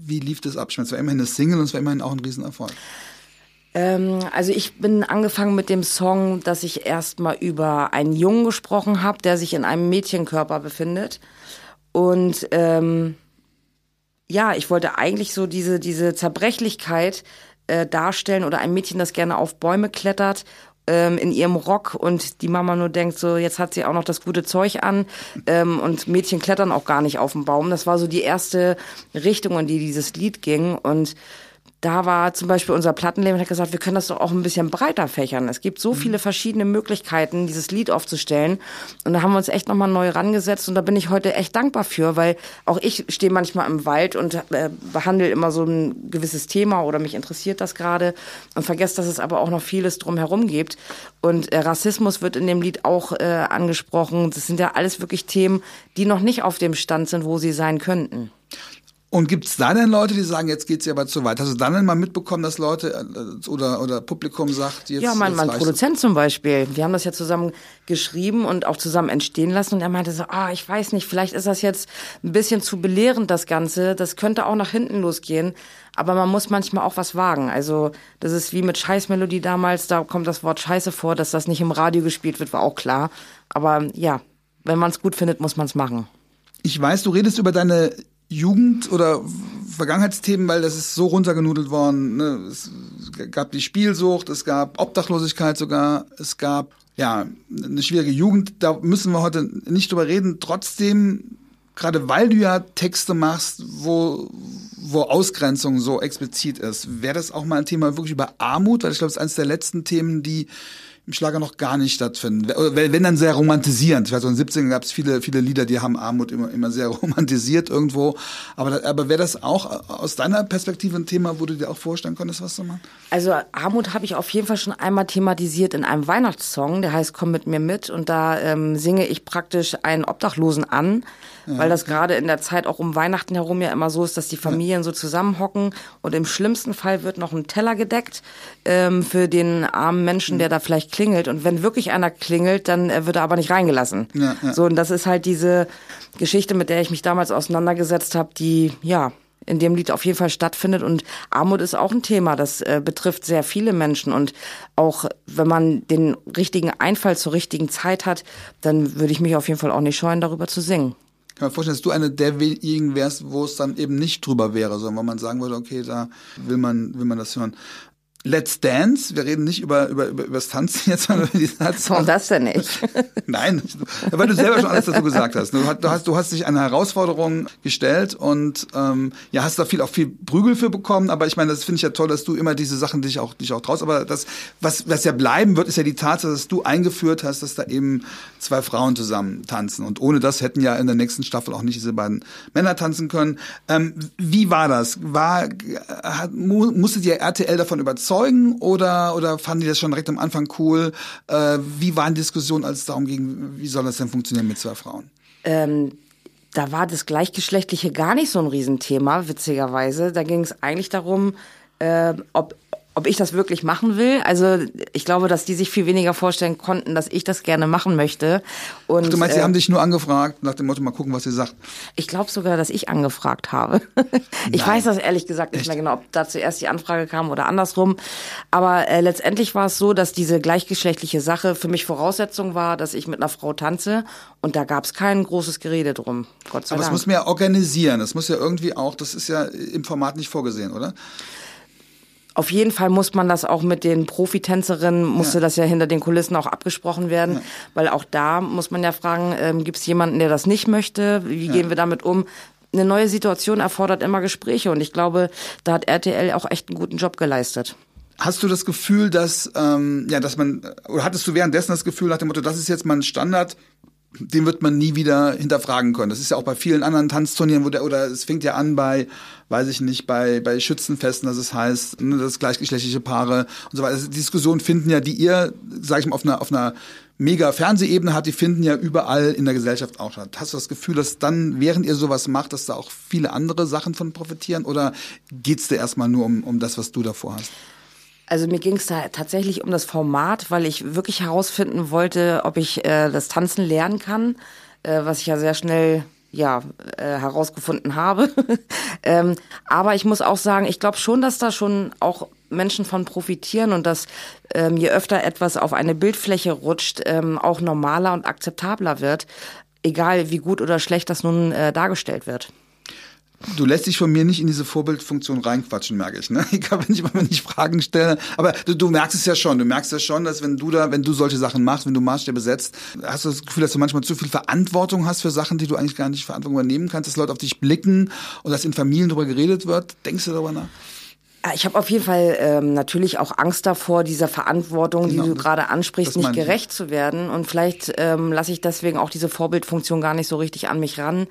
[0.06, 0.70] wie lief das ab?
[0.72, 2.72] Ich meine, es war immerhin eine Single und es war immerhin auch ein Riesenerfolg.
[3.76, 9.04] Ähm, also ich bin angefangen mit dem Song, dass ich erstmal über einen Jungen gesprochen
[9.04, 11.20] habe, der sich in einem Mädchenkörper befindet.
[11.92, 13.16] Und ähm,
[14.30, 17.24] ja, ich wollte eigentlich so diese, diese Zerbrechlichkeit
[17.68, 20.46] äh, darstellen oder ein Mädchen, das gerne auf Bäume klettert
[20.88, 24.04] ähm, in ihrem Rock und die Mama nur denkt, so jetzt hat sie auch noch
[24.04, 25.06] das gute Zeug an
[25.48, 27.70] ähm, und Mädchen klettern auch gar nicht auf den Baum.
[27.70, 28.78] Das war so die erste
[29.14, 31.16] Richtung, in die dieses Lied ging und
[31.86, 34.42] da war zum Beispiel unser Plattenleben und hat gesagt, wir können das doch auch ein
[34.42, 35.48] bisschen breiter fächern.
[35.48, 35.98] Es gibt so mhm.
[35.98, 38.58] viele verschiedene Möglichkeiten, dieses Lied aufzustellen.
[39.04, 41.56] Und da haben wir uns echt nochmal neu rangesetzt und da bin ich heute echt
[41.56, 46.10] dankbar für, weil auch ich stehe manchmal im Wald und äh, behandle immer so ein
[46.10, 48.16] gewisses Thema oder mich interessiert das gerade
[48.56, 50.80] und vergesse, dass es aber auch noch vieles drumherum gibt.
[51.22, 54.32] Und äh, Rassismus wird in dem Lied auch äh, angesprochen.
[54.32, 55.62] Das sind ja alles wirklich Themen,
[55.98, 58.32] die noch nicht auf dem Stand sind, wo sie sein könnten.
[59.16, 61.40] Und gibt es da denn Leute, die sagen, jetzt geht's ja aber zu weit?
[61.40, 65.16] Hast du dann denn mal mitbekommen, dass Leute äh, oder, oder Publikum sagt, jetzt Ja,
[65.16, 66.68] mein, jetzt mein Produzent zum Beispiel.
[66.74, 67.54] Wir haben das ja zusammen
[67.86, 69.76] geschrieben und auch zusammen entstehen lassen.
[69.76, 71.88] Und er meinte so, ah, ich weiß nicht, vielleicht ist das jetzt
[72.26, 73.96] ein bisschen zu belehrend, das Ganze.
[73.96, 75.54] Das könnte auch nach hinten losgehen.
[75.96, 77.50] Aber man muss manchmal auch was wagen.
[77.50, 81.48] Also das ist wie mit Scheißmelodie damals, da kommt das Wort Scheiße vor, dass das
[81.48, 83.10] nicht im Radio gespielt wird, war auch klar.
[83.48, 84.20] Aber ja,
[84.66, 86.06] wenn man es gut findet, muss man es machen.
[86.64, 87.96] Ich weiß, du redest über deine
[88.30, 89.22] Jugend- oder
[89.70, 92.18] Vergangenheitsthemen, weil das ist so runtergenudelt worden.
[92.18, 92.50] Ne?
[92.50, 92.72] Es
[93.32, 98.54] gab die Spielsucht, es gab Obdachlosigkeit sogar, es gab ja eine schwierige Jugend.
[98.60, 100.40] Da müssen wir heute nicht drüber reden.
[100.40, 101.38] Trotzdem,
[101.76, 104.30] gerade weil du ja Texte machst, wo
[104.88, 107.02] wo Ausgrenzung so explizit ist.
[107.02, 108.84] Wäre das auch mal ein Thema wirklich über Armut?
[108.84, 110.48] Weil ich glaube, das ist eines der letzten Themen, die
[111.08, 112.52] im Schlager noch gar nicht stattfinden.
[112.74, 114.08] Wenn dann sehr romantisierend.
[114.08, 116.72] Ich weiß, in den 70ern gab es viele, viele Lieder, die haben Armut immer, immer
[116.72, 118.18] sehr romantisiert irgendwo.
[118.56, 122.16] Aber, aber wäre das auch aus deiner Perspektive ein Thema, wo du dir auch vorstellen
[122.16, 122.82] könntest, was zu machen?
[123.12, 127.14] Also Armut habe ich auf jeden Fall schon einmal thematisiert in einem Weihnachtssong, der heißt
[127.14, 127.92] Komm mit mir mit.
[127.92, 131.04] Und da ähm, singe ich praktisch einen Obdachlosen an,
[131.46, 131.60] ja.
[131.60, 134.28] weil das gerade in der Zeit auch um Weihnachten herum ja immer so ist, dass
[134.28, 134.84] die Familien ja.
[134.84, 138.24] so zusammenhocken und im schlimmsten Fall wird noch ein Teller gedeckt
[138.66, 141.28] ähm, für den armen Menschen, der da vielleicht klingelt.
[141.28, 144.08] Und wenn wirklich einer klingelt, dann äh, wird er aber nicht reingelassen.
[144.14, 144.54] Ja, ja.
[144.54, 145.68] So, und das ist halt diese
[146.18, 149.12] Geschichte, mit der ich mich damals auseinandergesetzt habe, die, ja,
[149.46, 150.84] in dem Lied auf jeden Fall stattfindet.
[150.84, 154.14] Und Armut ist auch ein Thema, das äh, betrifft sehr viele Menschen.
[154.14, 154.34] Und
[154.78, 158.24] auch wenn man den richtigen Einfall zur richtigen Zeit hat,
[158.62, 160.96] dann würde ich mich auf jeden Fall auch nicht scheuen, darüber zu singen.
[161.30, 164.54] Ich kann mir vorstellen, dass du eine derjenigen wärst, wo es dann eben nicht drüber
[164.54, 167.58] wäre, sondern wo man sagen würde, okay, da will man, will man das hören.
[168.28, 169.16] Let's Dance.
[169.16, 171.92] Wir reden nicht über, über, über, über das Tanzen jetzt, sondern über die Satz.
[171.92, 172.80] Warum das denn nicht?
[173.28, 173.62] Nein,
[174.10, 175.54] weil du selber schon alles dazu gesagt hast.
[175.54, 179.90] Du hast, du hast dich eine Herausforderung gestellt und ähm, ja, hast da viel auch
[179.90, 181.12] viel Prügel für bekommen.
[181.12, 183.36] Aber ich meine, das finde ich ja toll, dass du immer diese Sachen dich auch
[183.36, 183.84] dich auch traust.
[183.84, 184.26] Aber das,
[184.60, 187.66] was, was ja bleiben wird, ist ja die Tatsache, dass du eingeführt hast, dass da
[187.66, 188.06] eben
[188.40, 189.86] zwei Frauen zusammen tanzen.
[189.86, 193.08] Und ohne das hätten ja in der nächsten Staffel auch nicht diese beiden Männer tanzen
[193.08, 193.38] können.
[193.68, 194.98] Ähm, wie war das?
[195.04, 195.48] War,
[196.02, 198.15] hat, musstet ihr RTL davon überzeugen?
[198.16, 200.92] Überzeugen oder, oder fanden die das schon direkt am Anfang cool?
[201.28, 204.76] Äh, wie waren Diskussionen, als es darum ging, wie soll das denn funktionieren mit zwei
[204.76, 205.10] Frauen?
[205.44, 205.92] Ähm
[206.54, 210.14] da war das Gleichgeschlechtliche gar nicht so ein Riesenthema, witzigerweise.
[210.14, 211.34] Da ging es eigentlich darum,
[211.80, 212.56] äh, ob
[212.96, 214.22] ob ich das wirklich machen will.
[214.24, 214.58] Also
[214.94, 218.42] ich glaube, dass die sich viel weniger vorstellen konnten, dass ich das gerne machen möchte.
[218.88, 221.12] Und, Ach, du meinst, sie äh, haben dich nur angefragt, nach dem Motto, mal gucken,
[221.12, 221.56] was sie sagt?
[221.96, 223.82] Ich glaube sogar, dass ich angefragt habe.
[224.52, 224.78] ich Nein.
[224.78, 225.68] weiß das ehrlich gesagt nicht Echt?
[225.68, 227.98] mehr genau, ob da zuerst die Anfrage kam oder andersrum.
[228.50, 232.94] Aber äh, letztendlich war es so, dass diese gleichgeschlechtliche Sache für mich Voraussetzung war, dass
[232.94, 234.06] ich mit einer Frau tanze.
[234.42, 236.28] Und da gab es kein großes Gerede drum.
[236.50, 236.92] Gott sei Aber Dank.
[236.92, 238.00] das muss man ja organisieren.
[238.00, 240.94] Das muss ja irgendwie auch, das ist ja im Format nicht vorgesehen, oder?
[242.36, 245.42] Auf jeden Fall muss man das auch mit den Profitänzerinnen, musste ja.
[245.42, 247.42] das ja hinter den Kulissen auch abgesprochen werden, ja.
[247.74, 251.24] weil auch da muss man ja fragen, ähm, gibt es jemanden, der das nicht möchte?
[251.26, 251.54] Wie ja.
[251.54, 252.26] gehen wir damit um?
[252.74, 255.30] Eine neue Situation erfordert immer Gespräche und ich glaube,
[255.64, 257.78] da hat RTL auch echt einen guten Job geleistet.
[258.20, 262.10] Hast du das Gefühl, dass ähm, ja, dass man oder hattest du währenddessen das Gefühl
[262.10, 263.56] nach dem Motto, das ist jetzt mal ein Standard,
[264.20, 266.10] den wird man nie wieder hinterfragen können.
[266.10, 268.76] Das ist ja auch bei vielen anderen Tanzturnieren, wo der, oder es fängt ja an
[268.76, 269.08] bei,
[269.50, 273.84] weiß ich nicht, bei, bei Schützenfesten, dass es heißt, ne, das gleichgeschlechtliche Paare und so
[273.84, 273.96] weiter.
[273.96, 276.74] Also Diskussionen finden ja, die ihr, sag ich mal, auf einer, auf einer
[277.18, 280.38] mega Fernsehebene hat, die finden ja überall in der Gesellschaft auch statt.
[280.38, 283.68] Hast du das Gefühl, dass dann, während ihr sowas macht, dass da auch viele andere
[283.68, 284.66] Sachen von profitieren?
[284.66, 284.94] Oder
[285.32, 287.52] geht's dir erstmal nur um, um das, was du davor hast?
[288.28, 292.58] Also mir ging es da tatsächlich um das Format, weil ich wirklich herausfinden wollte, ob
[292.58, 294.36] ich äh, das Tanzen lernen kann,
[294.84, 296.62] äh, was ich ja sehr schnell ja
[296.98, 298.30] äh, herausgefunden habe.
[299.04, 303.06] ähm, aber ich muss auch sagen, ich glaube schon, dass da schon auch Menschen von
[303.06, 304.08] profitieren und dass
[304.54, 309.28] ähm, je öfter etwas auf eine Bildfläche rutscht, ähm, auch normaler und akzeptabler wird,
[309.84, 312.52] egal wie gut oder schlecht das nun äh, dargestellt wird.
[313.58, 316.30] Du lässt dich von mir nicht in diese Vorbildfunktion reinquatschen, merke ich.
[316.30, 316.46] Ne?
[316.52, 318.18] Egal, wenn ich mal ich Fragen stelle.
[318.38, 319.60] Aber du, du merkst es ja schon.
[319.60, 322.02] Du merkst ja schon, dass wenn du da, wenn du solche Sachen machst, wenn du
[322.02, 325.58] Maßstäbe setzt, hast du das Gefühl, dass du manchmal zu viel Verantwortung hast für Sachen,
[325.58, 328.12] die du eigentlich gar nicht Verantwortung übernehmen kannst, dass Leute auf dich blicken
[328.44, 329.96] und dass in Familien darüber geredet wird.
[330.06, 330.68] Denkst du darüber nach?
[331.54, 335.36] Ich habe auf jeden Fall ähm, natürlich auch Angst davor, dieser Verantwortung, genau, die du
[335.36, 337.30] gerade ansprichst, nicht gerecht zu werden.
[337.30, 341.00] Und vielleicht ähm, lasse ich deswegen auch diese Vorbildfunktion gar nicht so richtig an mich
[341.00, 341.28] ran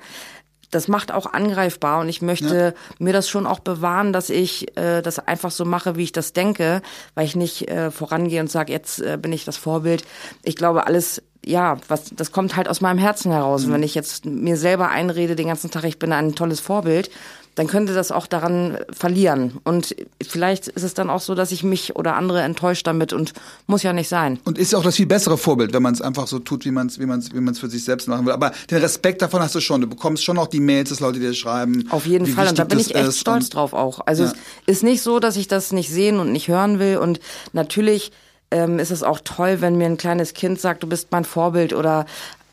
[0.71, 2.95] das macht auch angreifbar und ich möchte ja.
[2.99, 6.33] mir das schon auch bewahren, dass ich äh, das einfach so mache, wie ich das
[6.33, 6.81] denke,
[7.13, 10.03] weil ich nicht äh, vorangehe und sage, jetzt äh, bin ich das Vorbild.
[10.43, 13.61] Ich glaube, alles ja, was das kommt halt aus meinem Herzen heraus.
[13.61, 13.67] Mhm.
[13.67, 17.11] Und wenn ich jetzt mir selber einrede den ganzen Tag, ich bin ein tolles Vorbild,
[17.53, 19.59] dann könnte das auch daran verlieren.
[19.63, 23.31] Und vielleicht ist es dann auch so, dass ich mich oder andere enttäuscht damit und
[23.65, 24.39] muss ja nicht sein.
[24.43, 26.71] Und ist ja auch das viel bessere Vorbild, wenn man es einfach so tut, wie
[26.71, 28.33] man es wie man's, wie man's für sich selbst machen will.
[28.33, 29.79] Aber den Respekt davon hast du schon.
[29.79, 31.87] Du bekommst schon auch die Mails, dass Leute dir schreiben.
[31.91, 32.49] Auf jeden Fall.
[32.49, 34.01] Und da bin ich echt stolz drauf auch.
[34.05, 34.33] Also ja.
[34.65, 36.97] es ist nicht so, dass ich das nicht sehen und nicht hören will.
[36.97, 37.21] Und
[37.53, 38.11] natürlich
[38.51, 41.73] ähm, ist es auch toll, wenn mir ein kleines Kind sagt, du bist mein Vorbild
[41.73, 42.05] oder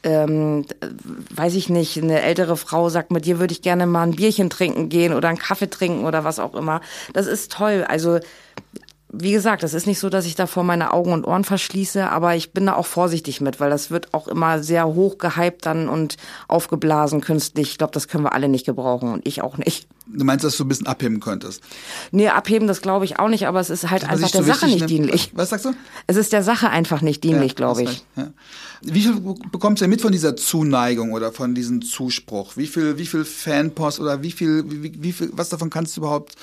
[0.05, 0.66] ähm,
[1.30, 4.51] weiß ich nicht, eine ältere Frau sagt, mit dir würde ich gerne mal ein Bierchen
[4.51, 6.80] trinken gehen oder einen Kaffee trinken oder was auch immer.
[7.12, 7.84] Das ist toll.
[7.86, 8.18] Also
[9.14, 12.34] wie gesagt, das ist nicht so, dass ich davor meine Augen und Ohren verschließe, aber
[12.34, 15.90] ich bin da auch vorsichtig mit, weil das wird auch immer sehr hoch gehypt dann
[15.90, 16.16] und
[16.49, 17.72] aufgeblasen künstlich.
[17.72, 19.86] Ich glaube, das können wir alle nicht gebrauchen und ich auch nicht.
[20.15, 21.63] Du meinst, dass du ein bisschen abheben könntest?
[22.11, 24.89] Nee, abheben, das glaube ich auch nicht, aber es ist halt einfach der Sache nicht
[24.89, 25.33] dienlich.
[25.35, 25.73] Was sagst du?
[26.07, 28.05] Es ist der Sache einfach nicht dienlich, ja, glaube ich.
[28.17, 28.33] Ja.
[28.83, 29.15] Wie viel
[29.51, 32.57] bekommst du mit von dieser Zuneigung oder von diesem Zuspruch?
[32.57, 36.01] Wie viel, wie viel Fanpost oder wie viel, wie, wie viel, was davon kannst du
[36.01, 36.37] überhaupt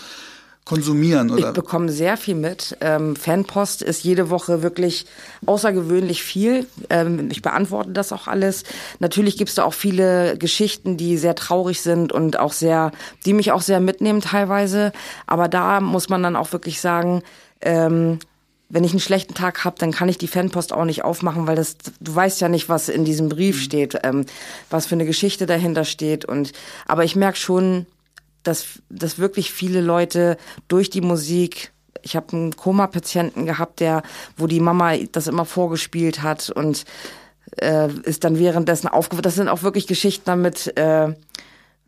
[0.70, 1.32] konsumieren?
[1.32, 1.48] Oder?
[1.48, 2.78] Ich bekomme sehr viel mit.
[2.80, 5.08] Ähm, Fanpost ist jede Woche wirklich
[5.48, 6.68] außergewöhnlich viel.
[6.92, 8.64] Ähm, ich beantworte das auch alles.
[9.00, 12.92] Natürlich gibt es da auch viele Geschichten, die sehr traurig sind und auch sehr,
[13.26, 14.92] die mich auch sehr mitnehmen teilweise.
[15.26, 17.24] Aber da muss man dann auch wirklich sagen,
[17.62, 18.20] ähm,
[18.70, 21.56] wenn ich einen schlechten Tag habe, dann kann ich die Fanpost auch nicht aufmachen, weil
[21.56, 23.62] das, du weißt ja nicht, was in diesem Brief mhm.
[23.62, 24.26] steht, ähm,
[24.70, 26.26] was für eine Geschichte dahinter steht.
[26.26, 26.52] Und
[26.86, 27.88] aber ich merke schon,
[28.44, 30.38] dass, dass wirklich viele Leute
[30.68, 31.72] durch die Musik
[32.02, 34.04] ich habe einen Koma-Patienten gehabt, der,
[34.38, 36.86] wo die Mama das immer vorgespielt hat und
[37.58, 39.26] äh, ist dann währenddessen aufgewacht.
[39.26, 41.14] Das sind auch wirklich Geschichten damit, äh,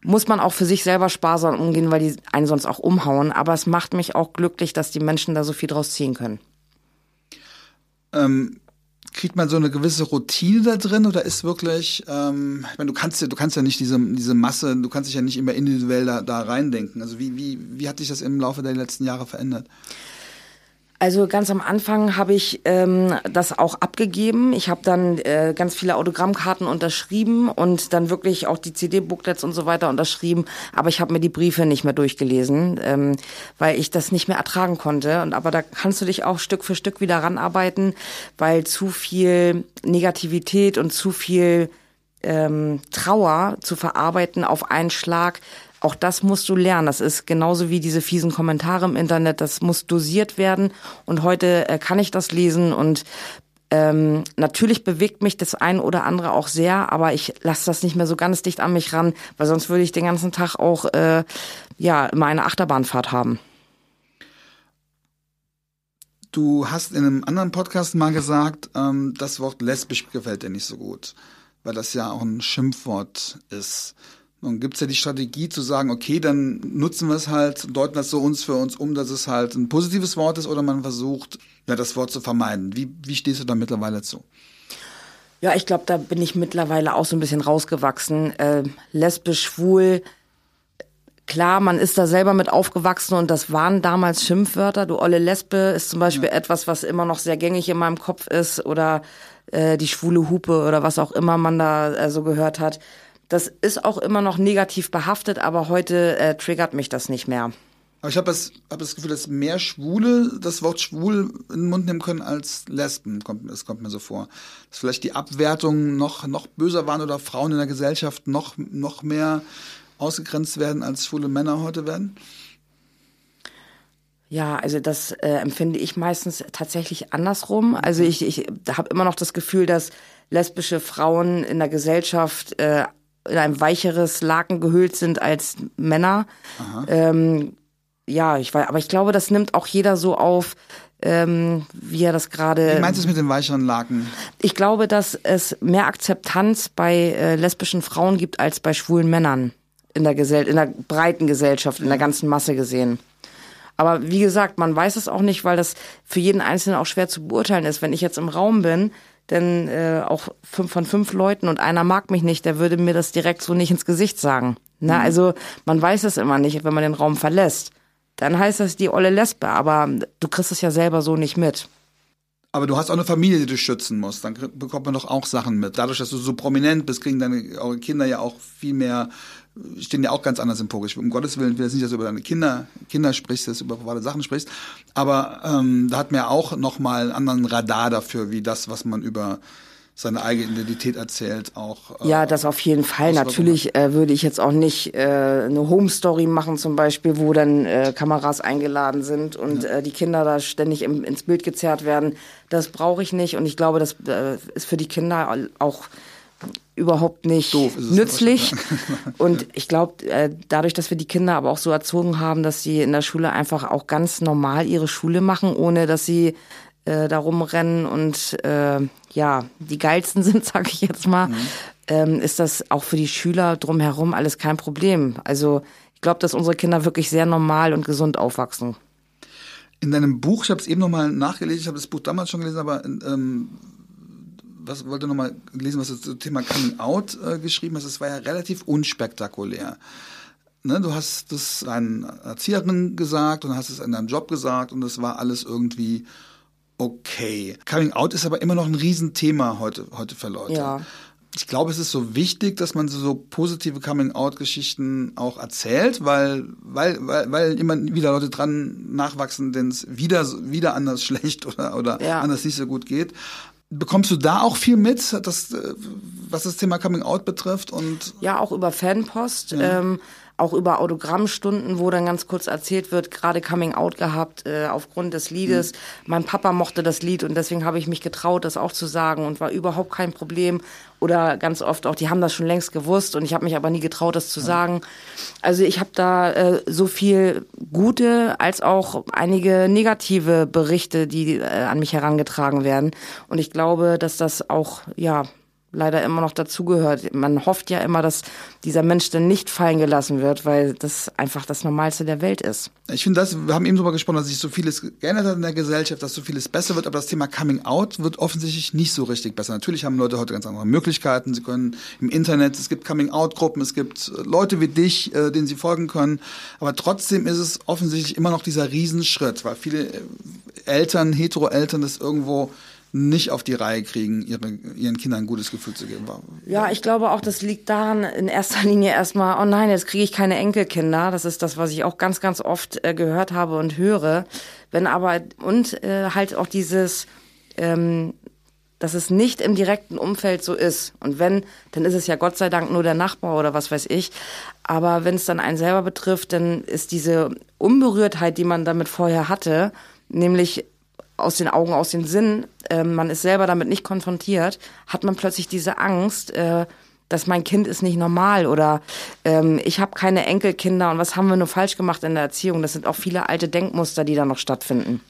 [0.04, 3.32] muss man auch für sich selber sparsam umgehen, weil die einen sonst auch umhauen.
[3.32, 6.40] Aber es macht mich auch glücklich, dass die Menschen da so viel draus ziehen können.
[8.14, 8.60] Ähm,
[9.14, 12.94] kriegt man so eine gewisse Routine da drin oder ist wirklich, ähm, ich meine, du
[12.94, 15.54] kannst ja, du kannst ja nicht diese, diese Masse, du kannst dich ja nicht immer
[15.54, 17.02] individuell da, da reindenken.
[17.02, 19.68] Also wie, wie, wie hat sich das im Laufe der letzten Jahre verändert?
[21.02, 24.54] Also ganz am Anfang habe ich ähm, das auch abgegeben.
[24.54, 29.54] Ich habe dann äh, ganz viele Autogrammkarten unterschrieben und dann wirklich auch die CD-Booklets und
[29.54, 30.46] so weiter unterschrieben.
[30.76, 33.16] Aber ich habe mir die Briefe nicht mehr durchgelesen, ähm,
[33.58, 35.24] weil ich das nicht mehr ertragen konnte.
[35.24, 37.96] Und aber da kannst du dich auch Stück für Stück wieder ranarbeiten,
[38.38, 41.72] weil zu viel Negativität und zu viel
[42.22, 45.42] ähm, Trauer zu verarbeiten auf einen Schlag
[45.82, 46.86] auch das musst du lernen.
[46.86, 49.42] Das ist genauso wie diese fiesen Kommentare im Internet.
[49.42, 50.72] Das muss dosiert werden.
[51.06, 53.04] Und heute äh, kann ich das lesen und
[53.74, 57.96] ähm, natürlich bewegt mich das ein oder andere auch sehr, aber ich lasse das nicht
[57.96, 60.86] mehr so ganz dicht an mich ran, weil sonst würde ich den ganzen Tag auch
[60.94, 61.24] äh,
[61.78, 63.40] ja immer eine Achterbahnfahrt haben.
[66.34, 70.66] Du hast in einem anderen Podcast mal gesagt, ähm, das Wort lesbisch gefällt dir nicht
[70.66, 71.16] so gut,
[71.64, 73.96] weil das ja auch ein Schimpfwort ist.
[74.42, 77.94] Nun gibt es ja die Strategie zu sagen, okay, dann nutzen wir es halt, deuten
[77.94, 80.82] das so uns für uns um, dass es halt ein positives Wort ist oder man
[80.82, 81.38] versucht,
[81.68, 82.76] ja, das Wort zu vermeiden.
[82.76, 84.24] Wie, wie stehst du da mittlerweile zu?
[85.42, 88.38] Ja, ich glaube, da bin ich mittlerweile auch so ein bisschen rausgewachsen.
[88.40, 90.02] Äh, lesbisch, schwul,
[91.32, 94.86] klar, man ist da selber mit aufgewachsen und das waren damals Schimpfwörter.
[94.86, 96.36] Du olle Lesbe ist zum Beispiel ja.
[96.36, 99.02] etwas, was immer noch sehr gängig in meinem Kopf ist oder
[99.52, 102.80] äh, die schwule Hupe oder was auch immer man da äh, so gehört hat.
[103.32, 107.54] Das ist auch immer noch negativ behaftet, aber heute äh, triggert mich das nicht mehr.
[108.02, 111.70] Aber ich habe das, hab das Gefühl, dass mehr Schwule das Wort schwul in den
[111.70, 113.24] Mund nehmen können als Lesben.
[113.24, 114.28] Kommt, es kommt mir so vor.
[114.70, 119.02] Dass vielleicht die Abwertungen noch, noch böser waren oder Frauen in der Gesellschaft noch, noch
[119.02, 119.44] mehr
[119.98, 122.18] ausgegrenzt werden, als schwule Männer heute werden?
[124.28, 127.76] Ja, also das äh, empfinde ich meistens tatsächlich andersrum.
[127.82, 129.92] Also ich, ich habe immer noch das Gefühl, dass
[130.30, 132.88] lesbische Frauen in der Gesellschaft äh,
[133.30, 136.26] in ein weicheres Laken gehüllt sind als Männer.
[136.88, 137.54] Ähm,
[138.08, 140.56] ja, ich weiß, aber ich glaube, das nimmt auch jeder so auf,
[141.04, 142.76] ähm, wie er das gerade.
[142.78, 144.08] Wie meinst du es mit dem weicheren Laken?
[144.42, 149.54] Ich glaube, dass es mehr Akzeptanz bei äh, lesbischen Frauen gibt als bei schwulen Männern
[149.94, 153.00] in der Gesell in der breiten Gesellschaft, in der ganzen Masse gesehen.
[153.78, 155.74] Aber wie gesagt, man weiß es auch nicht, weil das
[156.06, 157.82] für jeden Einzelnen auch schwer zu beurteilen ist.
[157.82, 158.92] Wenn ich jetzt im Raum bin
[159.32, 162.94] denn äh, auch fünf von fünf Leuten und einer mag mich nicht, der würde mir
[162.94, 164.58] das direkt so nicht ins Gesicht sagen.
[164.80, 165.06] Na, mhm.
[165.06, 165.34] also
[165.66, 167.72] man weiß es immer nicht, wenn man den Raum verlässt.
[168.18, 171.68] Dann heißt das die olle Lesbe, aber du kriegst es ja selber so nicht mit.
[172.54, 174.26] Aber du hast auch eine Familie, die du schützen musst.
[174.26, 175.78] Dann bekommt man doch auch Sachen mit.
[175.78, 179.10] Dadurch, dass du so prominent bist, kriegen deine eure Kinder ja auch viel mehr,
[179.80, 180.96] stehen ja auch ganz anders im Fokus.
[180.96, 183.60] Um Gottes Willen, ich will jetzt nicht, dass du über deine Kinder, Kinder sprichst, dass
[183.60, 184.48] du über private Sachen sprichst.
[184.94, 188.86] Aber ähm, da hat man ja auch nochmal einen anderen Radar dafür, wie das, was
[188.86, 189.40] man über
[189.94, 192.02] seine eigene Identität erzählt, auch.
[192.02, 193.14] Äh, ja, das auf jeden Fall.
[193.14, 195.00] Natürlich äh, würde ich jetzt auch nicht äh,
[195.46, 199.70] eine Home Story machen, zum Beispiel, wo dann äh, Kameras eingeladen sind und ja.
[199.70, 202.16] äh, die Kinder da ständig im, ins Bild gezerrt werden.
[202.50, 205.84] Das brauche ich nicht und ich glaube, das äh, ist für die Kinder auch
[206.82, 208.54] überhaupt nicht nützlich.
[209.18, 212.64] und ich glaube, äh, dadurch, dass wir die Kinder aber auch so erzogen haben, dass
[212.64, 216.36] sie in der Schule einfach auch ganz normal ihre Schule machen, ohne dass sie
[216.86, 218.80] äh, da rumrennen und äh,
[219.12, 221.36] ja, die geilsten sind, sage ich jetzt mal, mhm.
[221.88, 225.16] ähm, ist das auch für die Schüler drumherum alles kein Problem.
[225.24, 225.62] Also
[225.94, 228.76] ich glaube, dass unsere Kinder wirklich sehr normal und gesund aufwachsen.
[229.82, 232.40] In deinem Buch, ich habe es eben nochmal nachgelesen, ich habe das Buch damals schon
[232.40, 233.50] gelesen, aber ähm,
[234.66, 238.08] was wollte nochmal lesen, was du zum Thema Coming Out äh, geschrieben hast, es war
[238.10, 239.78] ja relativ unspektakulär.
[240.64, 244.84] ne, du hast das deinen Erzieherin gesagt und hast es in deinem Job gesagt und
[244.84, 246.06] es war alles irgendwie
[246.78, 247.58] okay.
[247.70, 250.54] Coming Out ist aber immer noch ein Riesenthema heute, heute für Leute.
[250.54, 250.82] Ja.
[251.34, 256.98] Ich glaube, es ist so wichtig, dass man so positive Coming-out-Geschichten auch erzählt, weil, weil,
[257.08, 262.02] weil, weil immer wieder Leute dran nachwachsen, denen es wieder, wieder anders schlecht oder, oder
[262.02, 262.20] Ja.
[262.20, 263.14] anders nicht so gut geht.
[263.72, 265.74] Bekommst du da auch viel mit, das, äh,
[266.30, 267.72] was das Thema Coming-out betrifft?
[267.72, 270.00] Und Ja, auch über Fanpost, ähm,
[270.42, 275.14] auch über Autogrammstunden, wo dann ganz kurz erzählt wird, gerade Coming Out gehabt äh, aufgrund
[275.14, 275.74] des Liedes.
[276.06, 279.26] Mein Papa mochte das Lied und deswegen habe ich mich getraut, das auch zu sagen
[279.26, 280.60] und war überhaupt kein Problem.
[281.00, 283.70] Oder ganz oft auch, die haben das schon längst gewusst und ich habe mich aber
[283.70, 284.82] nie getraut, das zu sagen.
[285.42, 291.44] Also ich habe da äh, so viel gute als auch einige negative Berichte, die äh,
[291.44, 292.92] an mich herangetragen werden.
[293.28, 295.24] Und ich glaube, dass das auch, ja,
[295.72, 297.14] leider immer noch dazugehört.
[297.14, 298.24] Man hofft ja immer, dass
[298.64, 302.72] dieser Mensch dann nicht fallen gelassen wird, weil das einfach das Normalste der Welt ist.
[302.92, 305.42] Ich finde das, wir haben eben darüber gesprochen, dass sich so vieles geändert hat in
[305.42, 308.94] der Gesellschaft, dass so vieles besser wird, aber das Thema Coming Out wird offensichtlich nicht
[308.94, 309.54] so richtig besser.
[309.54, 311.34] Natürlich haben Leute heute ganz andere Möglichkeiten.
[311.34, 315.16] Sie können im Internet, es gibt Coming Out Gruppen, es gibt äh, Leute wie dich,
[315.16, 316.20] äh, denen sie folgen können.
[316.60, 320.02] Aber trotzdem ist es offensichtlich immer noch dieser Riesenschritt, weil viele äh,
[320.66, 322.52] Eltern, Hetero-Eltern das irgendwo
[322.94, 326.06] nicht auf die Reihe kriegen, ihre, ihren Kindern ein gutes Gefühl zu geben.
[326.46, 330.04] Ja, ich glaube auch, das liegt daran in erster Linie erstmal, oh nein, jetzt kriege
[330.04, 331.12] ich keine Enkelkinder.
[331.12, 334.26] Das ist das, was ich auch ganz, ganz oft äh, gehört habe und höre.
[334.72, 337.08] Wenn aber, und äh, halt auch dieses,
[337.58, 338.14] ähm,
[338.82, 340.94] dass es nicht im direkten Umfeld so ist.
[341.00, 343.86] Und wenn, dann ist es ja Gott sei Dank nur der Nachbar oder was weiß
[343.90, 344.12] ich.
[344.64, 349.30] Aber wenn es dann einen selber betrifft, dann ist diese Unberührtheit, die man damit vorher
[349.30, 349.72] hatte,
[350.10, 350.66] nämlich
[351.22, 355.16] aus den Augen, aus den Sinnen, äh, man ist selber damit nicht konfrontiert, hat man
[355.16, 356.66] plötzlich diese Angst, äh,
[357.10, 358.82] dass mein Kind ist nicht normal oder
[359.26, 362.62] ähm, ich habe keine Enkelkinder und was haben wir nur falsch gemacht in der Erziehung.
[362.62, 365.02] Das sind auch viele alte Denkmuster, die da noch stattfinden.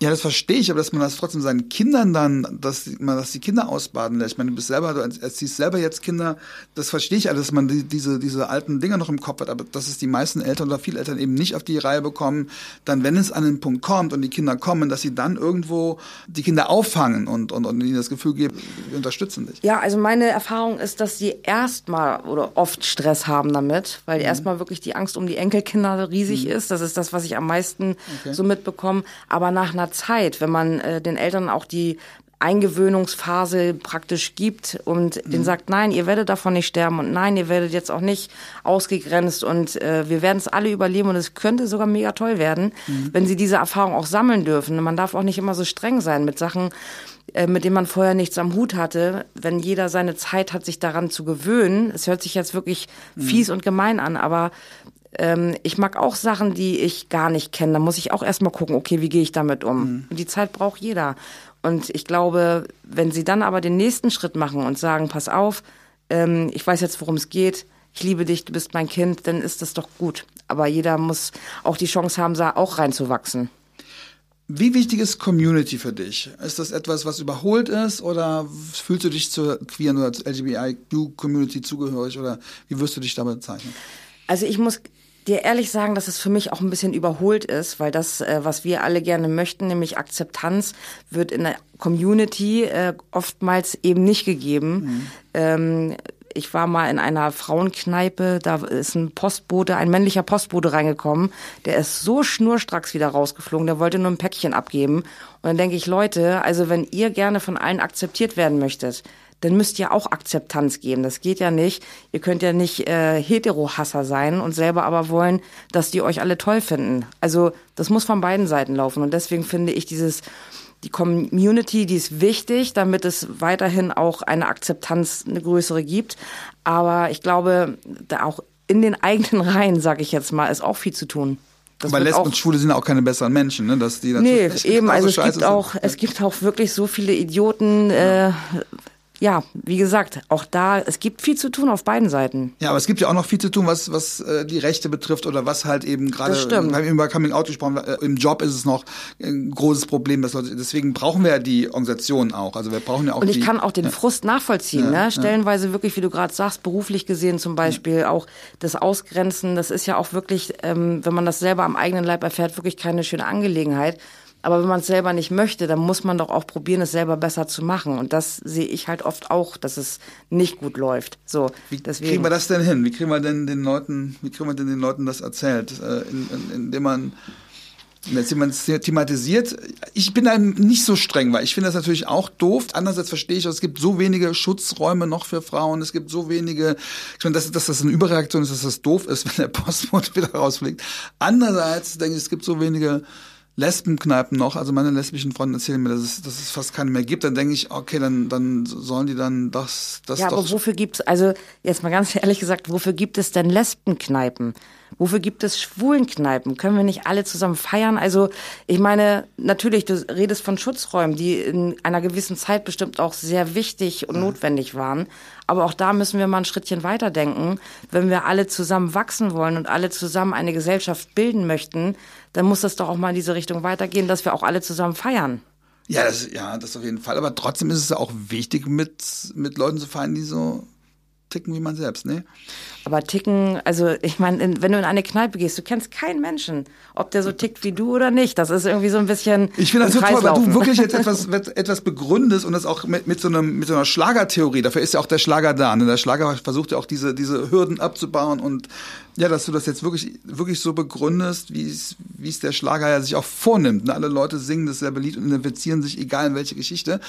[0.00, 3.30] Ja, das verstehe ich, aber dass man das trotzdem seinen Kindern dann, dass man dass
[3.30, 4.32] die Kinder ausbaden lässt.
[4.32, 6.36] Ich meine, du bist selber, du erziehst selber jetzt Kinder,
[6.74, 9.48] das verstehe ich alles, dass man die, diese, diese alten Dinger noch im Kopf hat,
[9.48, 12.50] aber dass es die meisten Eltern oder viele Eltern eben nicht auf die Reihe bekommen,
[12.84, 15.98] dann, wenn es an den Punkt kommt und die Kinder kommen, dass sie dann irgendwo
[16.26, 18.56] die Kinder auffangen und, und, und ihnen das Gefühl geben,
[18.90, 19.62] wir unterstützen dich.
[19.62, 24.24] Ja, also meine Erfahrung ist, dass die erstmal oder oft Stress haben damit, weil Mhm.
[24.24, 26.70] erstmal wirklich die Angst um die Enkelkinder riesig ist.
[26.72, 28.34] Das ist das, was ich am meisten Okay.
[28.34, 29.04] so mitbekomme.
[29.28, 31.98] Aber nach einer Zeit, wenn man äh, den Eltern auch die
[32.40, 35.30] Eingewöhnungsphase praktisch gibt und Mhm.
[35.30, 38.30] denen sagt, nein, ihr werdet davon nicht sterben und nein, ihr werdet jetzt auch nicht
[38.64, 42.72] ausgegrenzt und äh, wir werden es alle überleben und es könnte sogar mega toll werden,
[42.86, 43.10] Mhm.
[43.12, 44.80] wenn sie diese Erfahrung auch sammeln dürfen.
[44.82, 46.70] Man darf auch nicht immer so streng sein mit Sachen,
[47.32, 49.24] äh, mit denen man vorher nichts am Hut hatte.
[49.34, 53.48] Wenn jeder seine Zeit hat, sich daran zu gewöhnen, es hört sich jetzt wirklich fies
[53.50, 54.50] und gemein an, aber
[55.18, 57.74] ähm, ich mag auch Sachen, die ich gar nicht kenne.
[57.74, 60.06] Da muss ich auch erstmal gucken, okay, wie gehe ich damit um?
[60.10, 61.16] Und die Zeit braucht jeder.
[61.62, 65.62] Und ich glaube, wenn sie dann aber den nächsten Schritt machen und sagen, pass auf,
[66.10, 69.40] ähm, ich weiß jetzt, worum es geht, ich liebe dich, du bist mein Kind, dann
[69.40, 70.26] ist das doch gut.
[70.48, 73.48] Aber jeder muss auch die Chance haben, da auch reinzuwachsen.
[74.46, 76.28] Wie wichtig ist Community für dich?
[76.44, 82.18] Ist das etwas, was überholt ist oder fühlst du dich zur queeren oder LGBTIQ-Community zugehörig
[82.18, 82.38] oder
[82.68, 83.72] wie wirst du dich damit bezeichnen?
[84.26, 84.80] Also ich muss
[85.26, 88.40] dir ehrlich sagen, dass es für mich auch ein bisschen überholt ist, weil das, äh,
[88.42, 90.74] was wir alle gerne möchten, nämlich Akzeptanz,
[91.10, 95.10] wird in der Community äh, oftmals eben nicht gegeben.
[95.32, 95.96] Ähm,
[96.34, 101.32] ich war mal in einer Frauenkneipe, da ist ein Postbote, ein männlicher Postbote reingekommen,
[101.64, 104.96] der ist so schnurstracks wieder rausgeflogen, der wollte nur ein Päckchen abgeben.
[104.96, 105.04] Und
[105.42, 109.04] dann denke ich, Leute, also wenn ihr gerne von allen akzeptiert werden möchtet,
[109.40, 111.02] dann müsst ihr auch Akzeptanz geben.
[111.02, 111.84] Das geht ja nicht.
[112.12, 116.38] Ihr könnt ja nicht äh, Hetero-Hasser sein und selber aber wollen, dass die euch alle
[116.38, 117.04] toll finden.
[117.20, 119.02] Also das muss von beiden Seiten laufen.
[119.02, 120.22] Und deswegen finde ich dieses,
[120.82, 126.16] die Community, die ist wichtig, damit es weiterhin auch eine Akzeptanz, eine größere gibt.
[126.62, 127.78] Aber ich glaube,
[128.08, 131.38] da auch in den eigenen Reihen, sage ich jetzt mal, ist auch viel zu tun.
[131.78, 133.76] Das Aber Lesben und Schwule sind auch keine besseren Menschen, ne?
[133.76, 136.86] Dass die Nee, natürlich eben, genauso also es gibt auch, es gibt auch wirklich so
[136.86, 138.30] viele Idioten, äh,
[139.20, 142.54] ja, wie gesagt, auch da, es gibt viel zu tun auf beiden Seiten.
[142.60, 144.88] Ja, aber es gibt ja auch noch viel zu tun, was, was äh, die Rechte
[144.88, 146.70] betrifft oder was halt eben gerade, Das stimmt.
[146.70, 148.84] wir haben über Coming Out gesprochen, äh, im Job ist es noch
[149.22, 152.56] ein großes Problem, dass Leute, deswegen brauchen wir ja die Organisation auch.
[152.56, 155.10] Also wir brauchen ja auch Und ich die, kann auch den Frust nachvollziehen, Ja, ne?
[155.12, 158.26] Stellenweise wirklich, wie du gerade sagst, beruflich gesehen zum Beispiel, auch
[158.58, 162.24] das Ausgrenzen, das ist ja auch wirklich, ähm, wenn man das selber am eigenen Leib
[162.24, 163.98] erfährt, wirklich keine schöne Angelegenheit.
[164.44, 167.16] Aber wenn man es selber nicht möchte, dann muss man doch auch probieren, es selber
[167.16, 167.98] besser zu machen.
[167.98, 171.18] Und das sehe ich halt oft auch, dass es nicht gut läuft.
[171.24, 172.10] So, wie deswegen.
[172.10, 172.84] kriegen wir das denn hin?
[172.84, 175.72] Wie kriegen wir denn den Leuten, wie kriegen wir denn den Leuten das erzählt?
[175.80, 177.12] Äh, in, in, indem man
[178.12, 179.56] Jetzt jemand thematisiert.
[179.94, 182.66] Ich bin da nicht so streng, weil ich finde das natürlich auch doof.
[182.74, 185.80] Andererseits verstehe ich, es gibt so wenige Schutzräume noch für Frauen.
[185.80, 186.76] Es gibt so wenige,
[187.18, 190.14] ich meine, dass, dass das eine Überreaktion ist, dass das doof ist, wenn der Postbote
[190.16, 190.82] wieder rausfliegt.
[191.18, 193.04] Andererseits denke ich, es gibt so wenige
[193.56, 197.04] Lesbenkneipen noch, also meine lesbischen Freunde erzählen mir, dass es, dass es fast keine mehr
[197.04, 200.72] gibt, dann denke ich, okay, dann, dann sollen die dann das, das Ja, aber wofür
[200.72, 204.54] gibt's, also jetzt mal ganz ehrlich gesagt, wofür gibt es denn Lesbenkneipen?
[204.98, 206.56] Wofür gibt es Schwulenkneipen?
[206.56, 207.98] Können wir nicht alle zusammen feiern?
[207.98, 208.28] Also
[208.66, 213.54] ich meine, natürlich, du redest von Schutzräumen, die in einer gewissen Zeit bestimmt auch sehr
[213.54, 215.06] wichtig und notwendig waren.
[215.46, 217.58] Aber auch da müssen wir mal ein Schrittchen weiterdenken.
[217.90, 221.96] Wenn wir alle zusammen wachsen wollen und alle zusammen eine Gesellschaft bilden möchten,
[222.34, 224.94] dann muss das doch auch mal in diese Richtung weitergehen, dass wir auch alle zusammen
[224.94, 225.40] feiern.
[225.86, 227.16] Ja, das, ja, das auf jeden Fall.
[227.16, 229.04] Aber trotzdem ist es auch wichtig, mit,
[229.34, 230.66] mit Leuten zu feiern, die so
[231.34, 232.24] ticken wie man selbst, ne?
[232.84, 236.64] Aber ticken, also ich meine, wenn du in eine Kneipe gehst, du kennst keinen Menschen,
[236.94, 238.38] ob der so tickt wie du oder nicht.
[238.38, 239.50] Das ist irgendwie so ein bisschen.
[239.56, 242.84] Ich finde das so toll, weil du wirklich jetzt etwas, etwas begründest und das auch
[242.84, 244.62] mit, mit, so einem, mit so einer Schlagertheorie.
[244.62, 245.74] Dafür ist ja auch der Schlager da.
[245.74, 245.86] Ne?
[245.86, 248.68] Der Schlager versucht ja auch diese, diese Hürden abzubauen und
[249.16, 252.88] ja, dass du das jetzt wirklich, wirklich so begründest, wie es, wie es der Schlager
[252.88, 253.84] ja sich auch vornimmt.
[253.84, 253.94] Ne?
[253.94, 257.00] Alle Leute singen das sehr beliebt und identifizieren sich, egal in welche Geschichte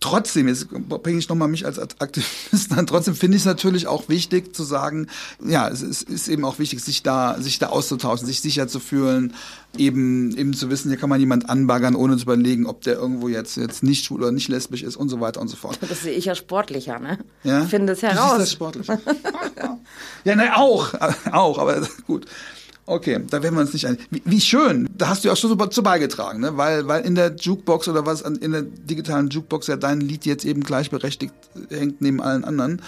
[0.00, 4.08] trotzdem, jetzt bringe ich nochmal mich als Aktivist an, trotzdem finde ich es natürlich auch
[4.08, 5.08] wichtig zu sagen,
[5.44, 8.80] ja, es ist, ist, eben auch wichtig, sich da, sich da auszutauschen, sich sicher zu
[8.80, 9.34] fühlen,
[9.76, 13.28] eben, eben zu wissen, hier kann man jemand anbaggern, ohne zu überlegen, ob der irgendwo
[13.28, 15.78] jetzt, jetzt nicht schwul oder nicht lesbisch ist und so weiter und so fort.
[15.88, 17.18] Das sehe ich ja sportlicher, ne?
[17.44, 17.62] Ja?
[17.62, 18.32] Ich finde es heraus.
[18.32, 18.98] Du das sportlicher.
[20.24, 20.94] ja, ne, auch,
[21.32, 22.26] auch, aber gut.
[22.88, 23.98] Okay, da werden wir uns nicht ein.
[24.10, 26.56] Wie, wie schön, da hast du ja auch schon so zu beigetragen, ne?
[26.56, 30.44] weil, weil in der Jukebox oder was, in der digitalen Jukebox ja dein Lied jetzt
[30.44, 31.34] eben gleichberechtigt
[31.70, 32.80] hängt neben allen anderen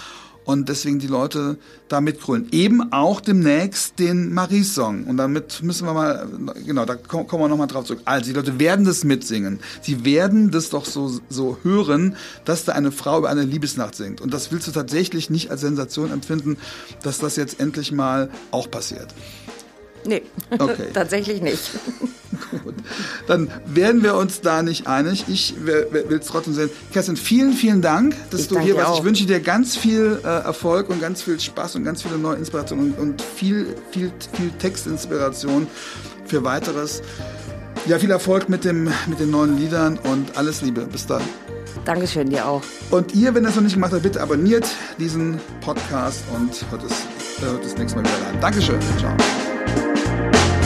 [0.48, 2.48] und deswegen die Leute da mitgrölen.
[2.52, 5.04] Eben auch demnächst den Marie-Song.
[5.04, 6.26] Und damit müssen wir mal,
[6.64, 8.00] genau, da kommen wir nochmal drauf zurück.
[8.06, 9.58] Also, die Leute werden das mitsingen.
[9.82, 14.22] Sie werden das doch so, so hören, dass da eine Frau über eine Liebesnacht singt.
[14.22, 16.56] Und das willst du tatsächlich nicht als Sensation empfinden,
[17.02, 19.08] dass das jetzt endlich mal auch passiert.
[20.08, 20.22] Nee,
[20.58, 20.86] okay.
[20.94, 21.70] tatsächlich nicht.
[22.64, 22.74] Gut.
[23.26, 25.26] Dann werden wir uns da nicht einig.
[25.28, 26.70] Ich will es trotzdem sehen.
[26.92, 29.00] Kerstin, vielen, vielen Dank, dass ich du hier warst.
[29.00, 32.36] Ich wünsche dir ganz viel äh, Erfolg und ganz viel Spaß und ganz viele neue
[32.36, 35.66] Inspirationen und, und viel, viel, viel Textinspiration
[36.24, 37.02] für weiteres.
[37.86, 40.82] Ja, viel Erfolg mit, dem, mit den neuen Liedern und alles Liebe.
[40.82, 41.22] Bis dann.
[41.84, 42.62] Dankeschön, dir auch.
[42.90, 44.66] Und ihr, wenn ihr das noch nicht gemacht habt, bitte abonniert
[44.98, 48.40] diesen Podcast und hört es, hört das nächste Mal wieder rein.
[48.40, 48.78] Dankeschön.
[48.98, 49.57] Ciao.
[50.18, 50.57] Bye.